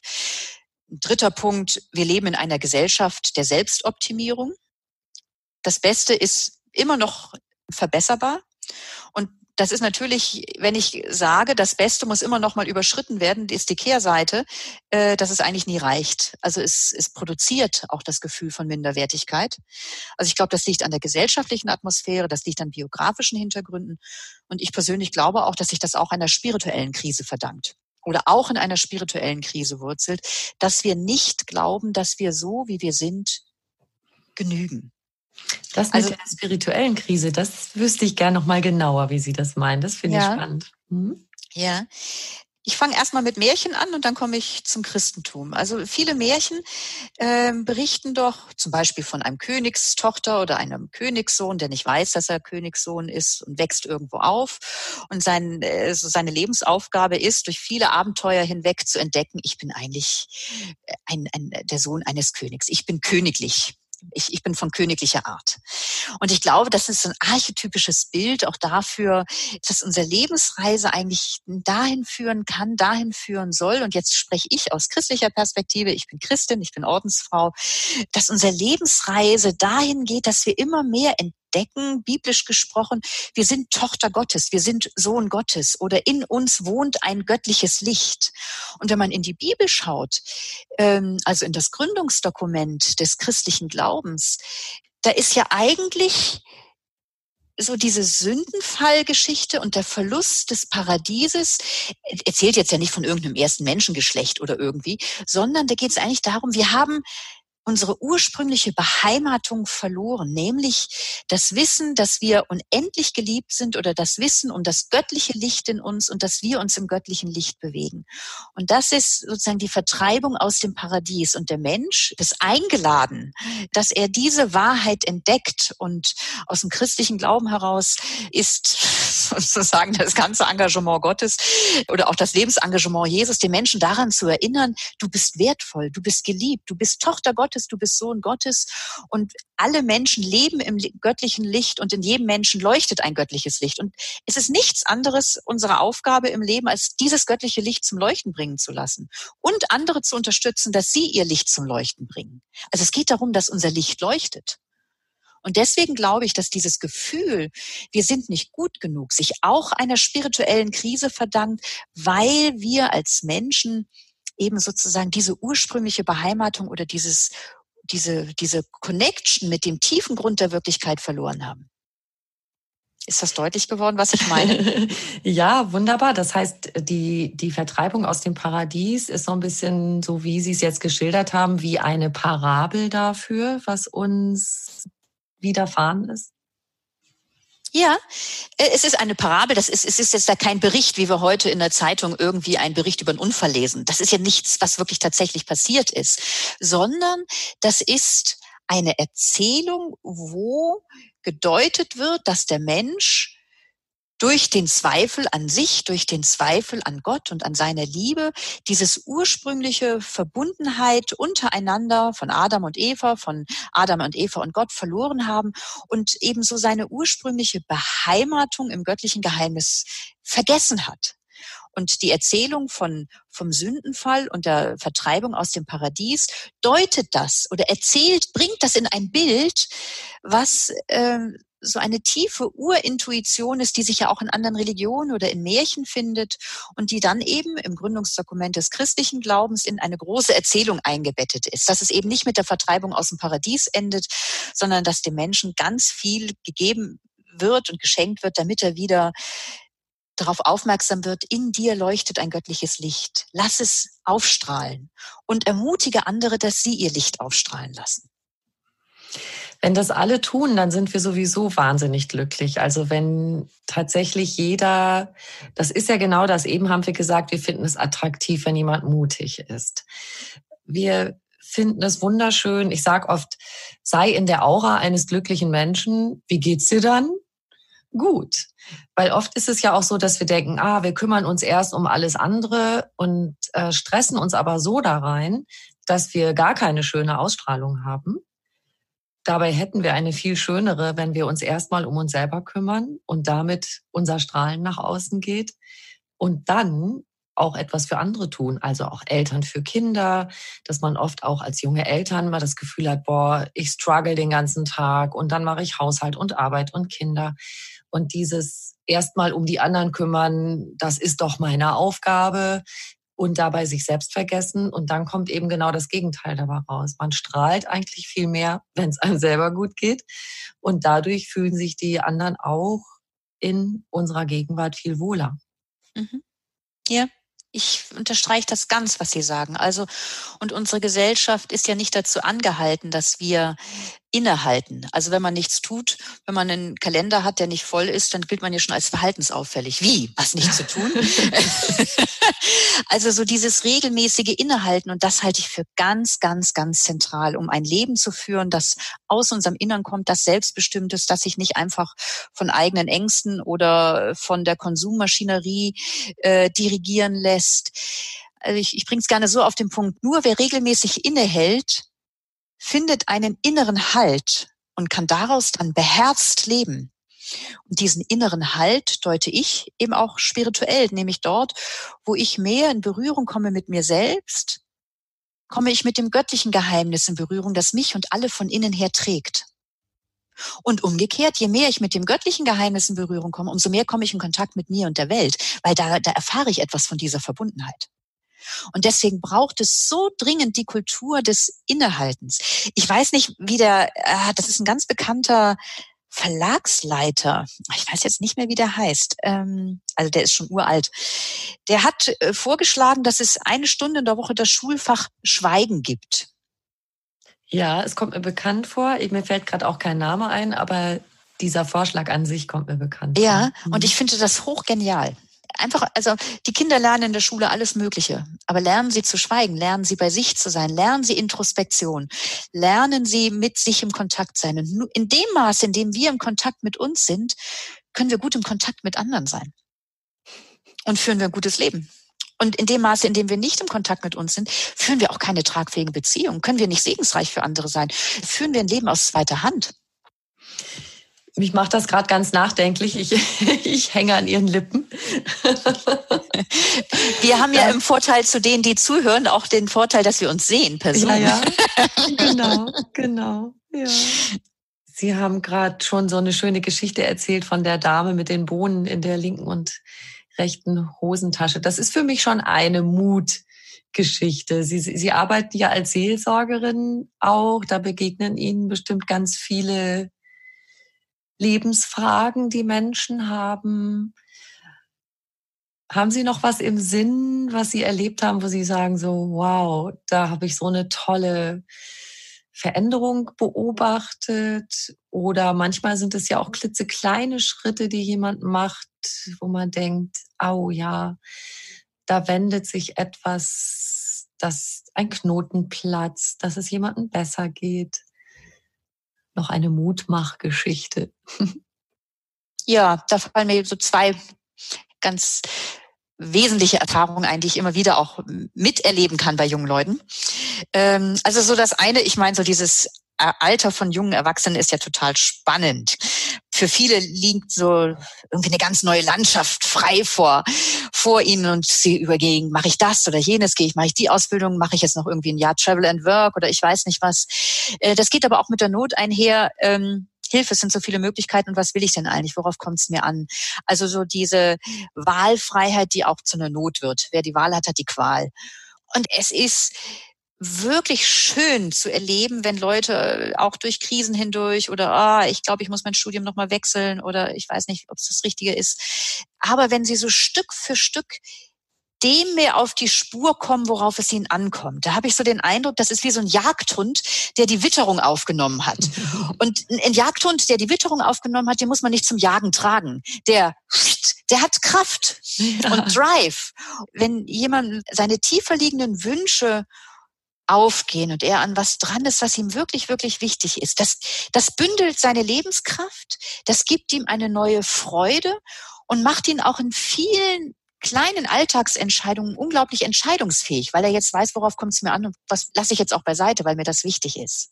[0.90, 4.54] Ein dritter Punkt, wir leben in einer Gesellschaft der Selbstoptimierung.
[5.62, 7.34] Das Beste ist immer noch
[7.70, 8.42] verbesserbar.
[9.14, 13.48] Und das ist natürlich, wenn ich sage, das Beste muss immer noch mal überschritten werden,
[13.50, 14.46] ist die Kehrseite,
[14.90, 16.36] äh, dass es eigentlich nie reicht.
[16.42, 19.58] Also es, es produziert auch das Gefühl von Minderwertigkeit.
[20.18, 24.00] Also ich glaube, das liegt an der gesellschaftlichen Atmosphäre, das liegt an biografischen Hintergründen.
[24.48, 27.76] Und ich persönlich glaube auch, dass sich das auch einer spirituellen Krise verdankt
[28.06, 30.22] oder auch in einer spirituellen Krise wurzelt,
[30.60, 33.42] dass wir nicht glauben, dass wir so, wie wir sind,
[34.36, 34.93] genügen.
[35.74, 39.34] Das mit also, der spirituellen Krise, das wüsste ich gerne noch mal genauer, wie Sie
[39.34, 39.82] das meinen.
[39.82, 40.28] Das finde ja.
[40.28, 40.72] ich spannend.
[40.90, 41.28] Mhm.
[41.54, 41.86] Ja.
[42.66, 45.54] Ich fange erstmal mit Märchen an und dann komme ich zum Christentum.
[45.54, 46.62] Also viele Märchen
[47.18, 52.30] äh, berichten doch zum Beispiel von einem Königstochter oder einem Königssohn, der nicht weiß, dass
[52.30, 55.06] er Königssohn ist und wächst irgendwo auf.
[55.10, 59.72] Und sein, äh, so seine Lebensaufgabe ist, durch viele Abenteuer hinweg zu entdecken, ich bin
[59.74, 60.28] eigentlich
[61.06, 62.70] ein, ein, der Sohn eines Königs.
[62.70, 63.76] Ich bin königlich
[64.12, 65.58] ich, ich bin von königlicher Art.
[66.20, 69.26] Und ich glaube, das ist ein archetypisches Bild auch dafür,
[69.68, 73.82] dass unsere Lebensreise eigentlich dahin führen kann, dahin führen soll.
[73.82, 75.92] Und jetzt spreche ich aus christlicher Perspektive.
[75.92, 77.52] Ich bin Christin, ich bin Ordensfrau,
[78.12, 83.02] dass unsere Lebensreise dahin geht, dass wir immer mehr entdecken, entdecken, biblisch gesprochen,
[83.34, 88.32] wir sind Tochter Gottes, wir sind Sohn Gottes oder in uns wohnt ein göttliches Licht.
[88.80, 90.20] Und wenn man in die Bibel schaut,
[90.78, 94.38] ähm, also in das Gründungsdokument des christlichen Glaubens,
[95.02, 96.42] da ist ja eigentlich
[97.60, 101.60] so diese Sündenfallgeschichte und der Verlust des Paradieses
[102.26, 104.98] erzählt jetzt ja nicht von irgendeinem ersten Menschengeschlecht oder irgendwie,
[105.28, 107.04] sondern da geht es eigentlich darum, wir haben
[107.66, 114.52] unsere ursprüngliche Beheimatung verloren, nämlich das Wissen, dass wir unendlich geliebt sind oder das Wissen
[114.52, 118.06] um das göttliche Licht in uns und dass wir uns im göttlichen Licht bewegen.
[118.56, 121.36] Und das ist sozusagen die Vertreibung aus dem Paradies.
[121.36, 123.34] Und der Mensch ist eingeladen,
[123.72, 126.14] dass er diese Wahrheit entdeckt und
[126.48, 127.96] aus dem christlichen Glauben heraus
[128.32, 128.68] ist
[129.30, 131.38] sozusagen das ganze Engagement Gottes
[131.90, 136.24] oder auch das Lebensengagement Jesus, den Menschen daran zu erinnern, du bist wertvoll, du bist
[136.24, 138.66] geliebt, du bist Tochter Gottes, Gottes, du bist Sohn Gottes
[139.10, 143.80] und alle Menschen leben im göttlichen Licht und in jedem Menschen leuchtet ein göttliches Licht.
[143.80, 143.94] Und
[144.26, 148.58] es ist nichts anderes unsere Aufgabe im Leben, als dieses göttliche Licht zum Leuchten bringen
[148.58, 149.10] zu lassen
[149.42, 152.42] und andere zu unterstützen, dass sie ihr Licht zum Leuchten bringen.
[152.72, 154.58] Also es geht darum, dass unser Licht leuchtet.
[155.46, 157.50] Und deswegen glaube ich, dass dieses Gefühl,
[157.92, 163.90] wir sind nicht gut genug, sich auch einer spirituellen Krise verdankt, weil wir als Menschen
[164.38, 167.32] eben sozusagen diese ursprüngliche Beheimatung oder dieses,
[167.92, 171.70] diese, diese Connection mit dem tiefen Grund der Wirklichkeit verloren haben.
[173.06, 174.88] Ist das deutlich geworden, was ich meine?
[175.24, 176.14] ja, wunderbar.
[176.14, 180.52] Das heißt, die, die Vertreibung aus dem Paradies ist so ein bisschen, so wie Sie
[180.52, 184.88] es jetzt geschildert haben, wie eine Parabel dafür, was uns
[185.40, 186.33] widerfahren ist.
[187.76, 187.98] Ja,
[188.58, 189.56] äh, es ist eine Parabel.
[189.56, 192.60] Das ist, es ist jetzt da kein Bericht, wie wir heute in der Zeitung irgendwie
[192.60, 193.84] einen Bericht über einen Unfall lesen.
[193.86, 196.22] Das ist ja nichts, was wirklich tatsächlich passiert ist,
[196.60, 197.24] sondern
[197.62, 200.84] das ist eine Erzählung, wo
[201.24, 203.33] gedeutet wird, dass der Mensch
[204.24, 208.32] durch den Zweifel an sich, durch den Zweifel an Gott und an seiner Liebe,
[208.70, 215.28] dieses ursprüngliche Verbundenheit untereinander von Adam und Eva, von Adam und Eva und Gott verloren
[215.28, 215.52] haben
[215.90, 219.84] und ebenso seine ursprüngliche Beheimatung im göttlichen Geheimnis
[220.24, 221.16] vergessen hat.
[221.76, 226.28] Und die Erzählung von, vom Sündenfall und der Vertreibung aus dem Paradies
[226.62, 229.68] deutet das oder erzählt, bringt das in ein Bild,
[230.22, 231.20] was äh,
[231.64, 235.86] so eine tiefe Urintuition ist, die sich ja auch in anderen Religionen oder in Märchen
[235.86, 236.36] findet
[236.76, 241.70] und die dann eben im Gründungsdokument des christlichen Glaubens in eine große Erzählung eingebettet ist.
[241.70, 244.08] Dass es eben nicht mit der Vertreibung aus dem Paradies endet,
[244.54, 247.00] sondern dass dem Menschen ganz viel gegeben
[247.38, 249.12] wird und geschenkt wird, damit er wieder
[250.16, 253.26] darauf aufmerksam wird, in dir leuchtet ein göttliches Licht.
[253.32, 254.92] Lass es aufstrahlen
[255.26, 258.13] und ermutige andere, dass sie ihr Licht aufstrahlen lassen.
[259.64, 262.60] Wenn das alle tun, dann sind wir sowieso wahnsinnig glücklich.
[262.60, 265.14] Also wenn tatsächlich jeder,
[265.56, 268.84] das ist ja genau das, eben haben wir gesagt, wir finden es attraktiv, wenn jemand
[268.84, 269.86] mutig ist.
[270.66, 272.72] Wir finden es wunderschön.
[272.72, 273.38] Ich sage oft,
[273.84, 276.22] sei in der Aura eines glücklichen Menschen.
[276.28, 277.10] Wie geht's dir dann?
[277.98, 278.48] Gut.
[278.98, 281.74] Weil oft ist es ja auch so, dass wir denken, ah, wir kümmern uns erst
[281.74, 285.46] um alles andere und äh, stressen uns aber so da rein,
[285.86, 288.18] dass wir gar keine schöne Ausstrahlung haben.
[289.24, 293.28] Dabei hätten wir eine viel schönere, wenn wir uns erstmal um uns selber kümmern und
[293.28, 295.54] damit unser Strahlen nach außen geht
[296.18, 297.04] und dann
[297.36, 300.30] auch etwas für andere tun, also auch Eltern für Kinder,
[300.66, 304.30] dass man oft auch als junge Eltern mal das Gefühl hat, boah, ich struggle den
[304.30, 307.34] ganzen Tag und dann mache ich Haushalt und Arbeit und Kinder.
[307.90, 312.64] Und dieses erstmal um die anderen kümmern, das ist doch meine Aufgabe
[313.24, 314.70] und dabei sich selbst vergessen.
[314.70, 316.96] Und dann kommt eben genau das Gegenteil dabei raus.
[317.00, 320.04] Man strahlt eigentlich viel mehr, wenn es einem selber gut geht.
[320.60, 322.84] Und dadurch fühlen sich die anderen auch
[323.40, 325.38] in unserer Gegenwart viel wohler.
[325.96, 326.22] Mhm.
[326.90, 327.08] Ja,
[327.52, 329.56] ich unterstreiche das ganz, was Sie sagen.
[329.56, 329.86] Also,
[330.42, 333.56] und unsere Gesellschaft ist ja nicht dazu angehalten, dass wir
[334.14, 334.88] innehalten.
[334.92, 338.22] Also wenn man nichts tut, wenn man einen Kalender hat, der nicht voll ist, dann
[338.22, 339.82] gilt man ja schon als verhaltensauffällig.
[339.82, 340.14] Wie?
[340.16, 340.92] Was nicht zu tun?
[342.88, 347.50] also so dieses regelmäßige Innehalten und das halte ich für ganz, ganz, ganz zentral, um
[347.50, 348.76] ein Leben zu führen, das
[349.08, 351.96] aus unserem Innern kommt, das selbstbestimmt ist, das sich nicht einfach
[352.34, 355.74] von eigenen Ängsten oder von der Konsummaschinerie
[356.18, 357.72] äh, dirigieren lässt.
[358.40, 361.86] Also ich, ich bringe es gerne so auf den Punkt, nur wer regelmäßig innehält,
[362.64, 366.94] findet einen inneren Halt und kann daraus dann beherzt leben.
[367.70, 371.54] Und diesen inneren Halt deute ich eben auch spirituell, nämlich dort,
[372.06, 374.62] wo ich mehr in Berührung komme mit mir selbst,
[375.50, 378.92] komme ich mit dem göttlichen Geheimnis in Berührung, das mich und alle von innen her
[378.92, 379.46] trägt.
[380.64, 384.06] Und umgekehrt, je mehr ich mit dem göttlichen Geheimnis in Berührung komme, umso mehr komme
[384.06, 386.98] ich in Kontakt mit mir und der Welt, weil da, da erfahre ich etwas von
[386.98, 387.90] dieser Verbundenheit.
[388.74, 392.40] Und deswegen braucht es so dringend die Kultur des Innehaltens.
[392.76, 395.56] Ich weiß nicht, wie der, äh, das ist ein ganz bekannter
[396.16, 400.92] Verlagsleiter, ich weiß jetzt nicht mehr, wie der heißt, ähm, also der ist schon uralt,
[401.68, 406.28] der hat äh, vorgeschlagen, dass es eine Stunde in der Woche das Schulfach Schweigen gibt.
[407.48, 409.00] Ja, es kommt mir bekannt vor.
[409.10, 411.00] Mir fällt gerade auch kein Name ein, aber
[411.42, 413.26] dieser Vorschlag an sich kommt mir bekannt vor.
[413.26, 413.84] Ja, und mhm.
[413.84, 415.16] ich finde das hochgenial
[415.58, 416.16] einfach, also
[416.48, 419.96] die Kinder lernen in der Schule alles Mögliche, aber lernen sie zu schweigen, lernen sie
[419.96, 422.10] bei sich zu sein, lernen sie Introspektion,
[422.52, 424.58] lernen sie mit sich im Kontakt sein.
[424.58, 427.34] Und in dem Maß, in dem wir im Kontakt mit uns sind,
[427.94, 429.54] können wir gut im Kontakt mit anderen sein.
[430.86, 431.90] Und führen wir ein gutes Leben.
[432.40, 435.12] Und in dem Maße, in dem wir nicht im Kontakt mit uns sind, führen wir
[435.12, 438.90] auch keine tragfähigen Beziehungen, können wir nicht segensreich für andere sein, führen wir ein Leben
[438.90, 439.76] aus zweiter Hand.
[441.36, 442.96] Mich macht das gerade ganz nachdenklich.
[442.96, 443.12] Ich,
[443.66, 444.88] ich hänge an ihren Lippen.
[447.22, 450.30] Wir haben ja, ja, im Vorteil zu denen, die zuhören, auch den Vorteil, dass wir
[450.30, 451.22] uns sehen persönlich.
[451.22, 451.42] Ja,
[451.78, 452.16] ja.
[452.18, 453.54] genau, genau.
[453.72, 453.88] Ja.
[454.86, 458.86] Sie haben gerade schon so eine schöne Geschichte erzählt von der Dame mit den Bohnen
[458.86, 459.82] in der linken und
[460.38, 461.60] rechten Hosentasche.
[461.60, 464.64] Das ist für mich schon eine Mutgeschichte.
[464.64, 467.66] Sie, Sie arbeiten ja als Seelsorgerin auch.
[467.66, 470.12] Da begegnen Ihnen bestimmt ganz viele
[471.44, 474.14] Lebensfragen, die Menschen haben.
[475.92, 479.94] Haben Sie noch was im Sinn, was Sie erlebt haben, wo Sie sagen, so, wow,
[480.08, 481.64] da habe ich so eine tolle
[482.52, 484.96] Veränderung beobachtet?
[485.12, 488.90] Oder manchmal sind es ja auch klitzekleine Schritte, die jemand macht,
[489.40, 491.18] wo man denkt, au ja,
[492.06, 498.02] da wendet sich etwas, dass ein Knoten platzt, dass es jemandem besser geht
[499.36, 501.12] noch eine Mutmachgeschichte?
[502.66, 504.16] Ja, da fallen mir so zwei
[505.02, 505.42] ganz
[506.18, 508.20] wesentliche Erfahrungen ein, die ich immer wieder auch
[508.54, 510.00] miterleben kann bei jungen Leuten.
[510.72, 512.88] Ähm, also so das eine, ich meine so dieses
[513.40, 515.96] Alter von jungen Erwachsenen ist ja total spannend.
[516.54, 517.96] Für viele liegt so
[518.32, 520.44] irgendwie eine ganz neue Landschaft frei vor,
[520.94, 524.10] vor ihnen und sie überlegen, mache ich das oder jenes, gehe ich, mache ich die
[524.10, 527.02] Ausbildung, mache ich jetzt noch irgendwie ein Jahr Travel and Work oder ich weiß nicht
[527.02, 527.26] was.
[527.80, 529.52] Äh, das geht aber auch mit der Not einher.
[529.62, 532.36] Ähm, Hilfe, es sind so viele Möglichkeiten und was will ich denn eigentlich?
[532.38, 533.28] Worauf kommt es mir an?
[533.66, 534.58] Also so diese
[534.96, 537.08] Wahlfreiheit, die auch zu einer Not wird.
[537.12, 538.30] Wer die Wahl hat, hat die Qual.
[538.96, 539.74] Und es ist
[540.46, 545.64] wirklich schön zu erleben, wenn Leute äh, auch durch Krisen hindurch oder ah, ich glaube,
[545.64, 548.80] ich muss mein Studium nochmal wechseln oder ich weiß nicht, ob es das Richtige ist.
[549.40, 551.06] Aber wenn sie so Stück für Stück
[552.04, 554.86] dem mehr auf die Spur kommen, worauf es ihnen ankommt.
[554.86, 557.02] Da habe ich so den Eindruck, das ist wie so ein Jagdhund,
[557.38, 558.80] der die Witterung aufgenommen hat.
[559.40, 563.02] Und ein Jagdhund, der die Witterung aufgenommen hat, den muss man nicht zum Jagen tragen.
[563.28, 563.56] Der,
[564.30, 565.72] der hat Kraft ja.
[565.72, 566.52] und Drive.
[566.94, 569.66] Wenn jemand seine tiefer liegenden Wünsche
[570.48, 573.80] aufgehen und er an was dran ist, was ihm wirklich, wirklich wichtig ist.
[573.80, 573.98] Das,
[574.32, 578.38] das bündelt seine Lebenskraft, das gibt ihm eine neue Freude
[578.88, 584.58] und macht ihn auch in vielen kleinen Alltagsentscheidungen unglaublich entscheidungsfähig, weil er jetzt weiß, worauf
[584.58, 587.18] kommt es mir an und was lasse ich jetzt auch beiseite, weil mir das wichtig
[587.18, 587.52] ist.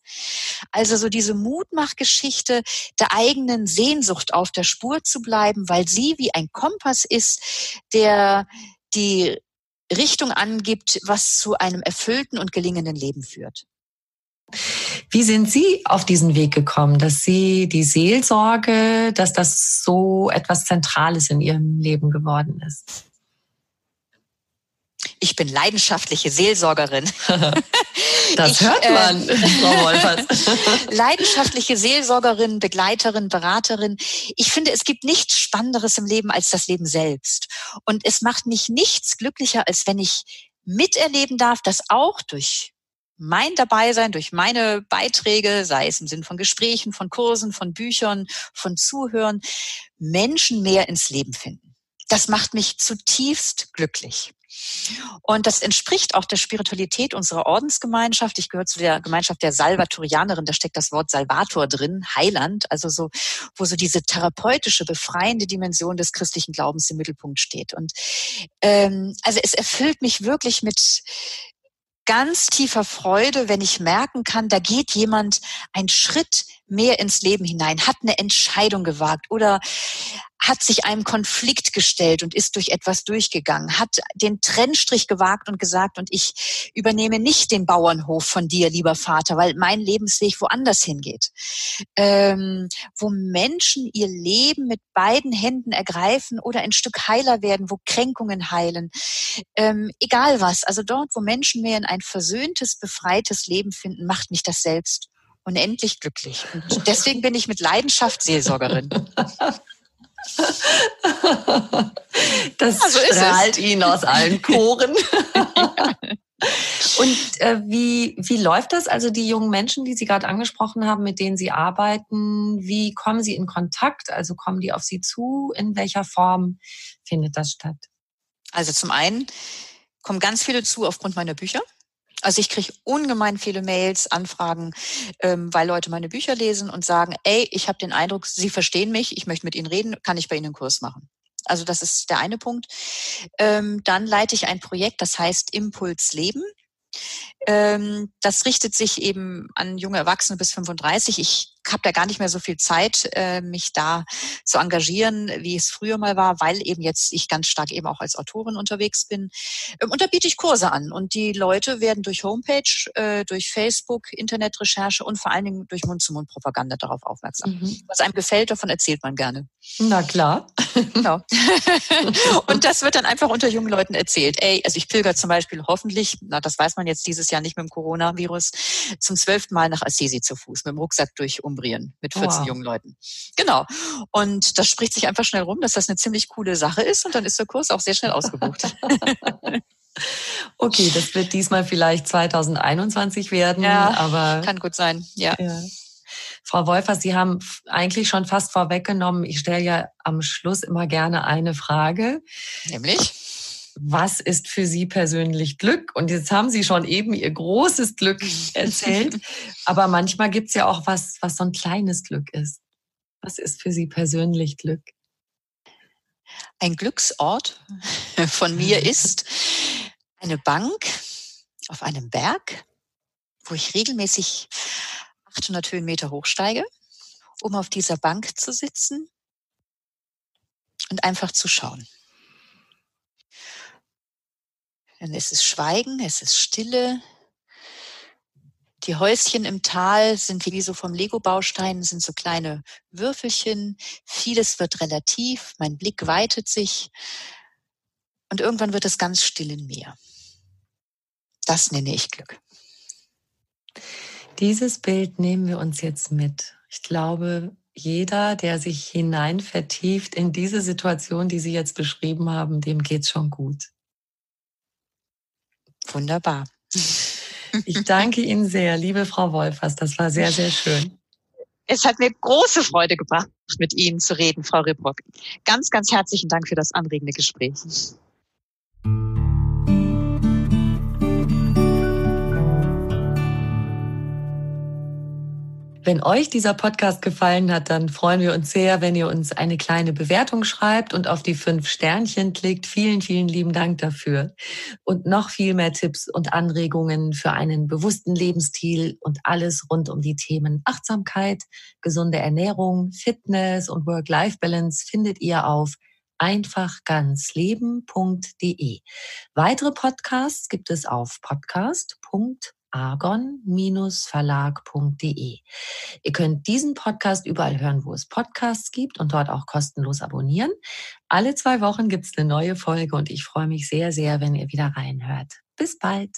[0.72, 2.62] Also so diese Mutmachgeschichte
[3.00, 8.46] der eigenen Sehnsucht auf der Spur zu bleiben, weil sie wie ein Kompass ist, der
[8.94, 9.40] die
[9.92, 13.66] Richtung angibt, was zu einem erfüllten und gelingenden Leben führt.
[15.10, 20.66] Wie sind Sie auf diesen Weg gekommen, dass Sie die Seelsorge, dass das so etwas
[20.66, 23.11] Zentrales in Ihrem Leben geworden ist?
[25.24, 27.10] Ich bin leidenschaftliche Seelsorgerin.
[28.38, 30.26] Das ich, hört man, äh, Frau Wolfers.
[30.90, 33.98] leidenschaftliche Seelsorgerin, Begleiterin, Beraterin.
[34.38, 37.48] Ich finde, es gibt nichts Spannenderes im Leben als das Leben selbst.
[37.86, 40.24] Und es macht mich nichts glücklicher, als wenn ich
[40.64, 42.72] miterleben darf, dass auch durch
[43.18, 48.28] mein Dabeisein, durch meine Beiträge, sei es im Sinn von Gesprächen, von Kursen, von Büchern,
[48.54, 49.42] von Zuhören,
[50.00, 51.76] Menschen mehr ins Leben finden.
[52.08, 54.34] Das macht mich zutiefst glücklich.
[55.24, 58.40] Und das entspricht auch der Spiritualität unserer Ordensgemeinschaft.
[58.40, 60.46] Ich gehöre zu der Gemeinschaft der Salvatorianerin.
[60.46, 63.10] Da steckt das Wort Salvator drin, Heiland, also so,
[63.56, 67.74] wo so diese therapeutische, befreiende Dimension des christlichen Glaubens im Mittelpunkt steht.
[67.74, 67.92] Und
[68.62, 71.02] ähm, also es erfüllt mich wirklich mit
[72.06, 75.40] ganz tiefer Freude, wenn ich merken kann, da geht jemand
[75.72, 79.60] einen Schritt mehr ins Leben hinein, hat eine Entscheidung gewagt oder
[80.42, 85.60] hat sich einem Konflikt gestellt und ist durch etwas durchgegangen, hat den Trennstrich gewagt und
[85.60, 90.82] gesagt, und ich übernehme nicht den Bauernhof von dir, lieber Vater, weil mein Lebensweg woanders
[90.84, 91.30] hingeht.
[91.96, 92.68] Ähm,
[92.98, 98.50] wo Menschen ihr Leben mit beiden Händen ergreifen oder ein Stück heiler werden, wo Kränkungen
[98.50, 98.90] heilen.
[99.56, 104.32] Ähm, egal was, also dort, wo Menschen mehr in ein versöhntes, befreites Leben finden, macht
[104.32, 105.11] mich das selbst
[105.44, 106.46] unendlich glücklich.
[106.54, 108.90] Und deswegen bin ich mit Leidenschaft Seelsorgerin.
[112.58, 114.92] Das also strahlt ihn aus allen Poren.
[116.98, 118.88] Und äh, wie, wie läuft das?
[118.88, 123.24] Also die jungen Menschen, die Sie gerade angesprochen haben, mit denen Sie arbeiten, wie kommen
[123.24, 124.12] Sie in Kontakt?
[124.12, 125.54] Also kommen die auf Sie zu?
[125.56, 126.60] In welcher Form
[127.04, 127.78] findet das statt?
[128.52, 129.28] Also zum einen
[130.02, 131.62] kommen ganz viele zu aufgrund meiner Bücher.
[132.22, 134.74] Also ich kriege ungemein viele Mails, Anfragen,
[135.20, 138.92] ähm, weil Leute meine Bücher lesen und sagen, ey, ich habe den Eindruck, Sie verstehen
[138.92, 141.10] mich, ich möchte mit Ihnen reden, kann ich bei Ihnen einen Kurs machen.
[141.46, 142.68] Also das ist der eine Punkt.
[143.40, 146.44] Ähm, dann leite ich ein Projekt, das heißt Impuls Leben.
[147.48, 151.20] Ähm, das richtet sich eben an junge Erwachsene bis 35.
[151.20, 154.06] Ich habe da gar nicht mehr so viel Zeit, äh, mich da
[154.46, 158.00] zu engagieren, wie es früher mal war, weil eben jetzt ich ganz stark eben auch
[158.00, 159.30] als Autorin unterwegs bin.
[159.80, 160.92] Ähm, und da biete ich Kurse an.
[160.92, 165.84] Und die Leute werden durch Homepage, äh, durch Facebook, Internetrecherche und vor allen Dingen durch
[165.86, 167.60] Mund-zu-Mund-Propaganda darauf aufmerksam.
[167.62, 167.82] Mhm.
[167.88, 169.48] Was einem gefällt, davon erzählt man gerne.
[169.80, 170.48] Na klar.
[170.94, 171.20] Genau.
[172.48, 174.42] und das wird dann einfach unter jungen Leuten erzählt.
[174.42, 177.58] Ey, also ich pilger zum Beispiel hoffentlich, na das weiß man jetzt dieses Jahr nicht
[177.58, 178.52] mit dem Coronavirus,
[179.00, 182.48] zum zwölften Mal nach Assisi zu Fuß, mit dem Rucksack durch Umbrien mit 14 wow.
[182.48, 182.98] jungen Leuten.
[183.36, 183.66] Genau.
[184.12, 187.14] Und das spricht sich einfach schnell rum, dass das eine ziemlich coole Sache ist und
[187.16, 188.76] dann ist der Kurs auch sehr schnell ausgebucht.
[190.58, 195.06] okay, das wird diesmal vielleicht 2021 werden, ja, aber kann gut sein.
[195.16, 195.36] Ja.
[195.38, 195.62] ja.
[196.44, 199.24] Frau Wolfers, Sie haben eigentlich schon fast vorweggenommen.
[199.24, 202.22] Ich stelle ja am Schluss immer gerne eine Frage.
[202.66, 203.14] Nämlich?
[203.80, 205.92] Was ist für Sie persönlich Glück?
[205.96, 208.22] Und jetzt haben Sie schon eben Ihr großes Glück
[208.54, 209.20] erzählt.
[209.66, 212.62] Aber manchmal gibt es ja auch was, was so ein kleines Glück ist.
[213.22, 214.82] Was ist für Sie persönlich Glück?
[216.60, 217.62] Ein Glücksort
[218.28, 219.26] von mir ist
[220.18, 220.86] eine Bank
[221.68, 222.66] auf einem Berg,
[223.46, 224.50] wo ich regelmäßig
[225.38, 226.66] 800 Höhenmeter hochsteige,
[227.42, 229.10] um auf dieser Bank zu sitzen
[230.90, 231.88] und einfach zu schauen.
[234.90, 237.02] Denn es ist Schweigen, es ist Stille.
[238.84, 243.78] Die Häuschen im Tal sind wie so vom Lego-Baustein, sind so kleine Würfelchen.
[244.06, 246.92] Vieles wird relativ, mein Blick weitet sich
[248.32, 249.96] und irgendwann wird es ganz still in mir.
[251.46, 252.40] Das nenne ich Glück.
[254.40, 256.56] Dieses Bild nehmen wir uns jetzt mit.
[256.70, 262.62] Ich glaube, jeder, der sich hinein vertieft in diese Situation, die Sie jetzt beschrieben haben,
[262.62, 263.72] dem geht's schon gut.
[265.94, 266.46] Wunderbar.
[266.74, 269.76] Ich danke Ihnen sehr, liebe Frau Wolfers.
[269.76, 270.98] Das war sehr, sehr schön.
[271.68, 273.30] Es hat mir große Freude gebracht,
[273.60, 274.98] mit Ihnen zu reden, Frau Ribrock.
[275.46, 277.54] Ganz, ganz herzlichen Dank für das anregende Gespräch.
[285.84, 289.58] Wenn euch dieser Podcast gefallen hat, dann freuen wir uns sehr, wenn ihr uns eine
[289.58, 292.68] kleine Bewertung schreibt und auf die fünf Sternchen klickt.
[292.68, 294.36] Vielen, vielen lieben Dank dafür.
[294.84, 300.02] Und noch viel mehr Tipps und Anregungen für einen bewussten Lebensstil und alles rund um
[300.02, 301.42] die Themen Achtsamkeit,
[301.82, 305.74] gesunde Ernährung, Fitness und Work-Life-Balance findet ihr auf
[306.20, 308.82] einfachganzleben.de.
[309.34, 315.38] Weitere Podcasts gibt es auf podcast.de argon-verlag.de.
[316.04, 320.52] Ihr könnt diesen Podcast überall hören, wo es Podcasts gibt und dort auch kostenlos abonnieren.
[321.10, 324.36] Alle zwei Wochen gibt es eine neue Folge und ich freue mich sehr, sehr, wenn
[324.36, 325.34] ihr wieder reinhört.
[325.56, 326.18] Bis bald.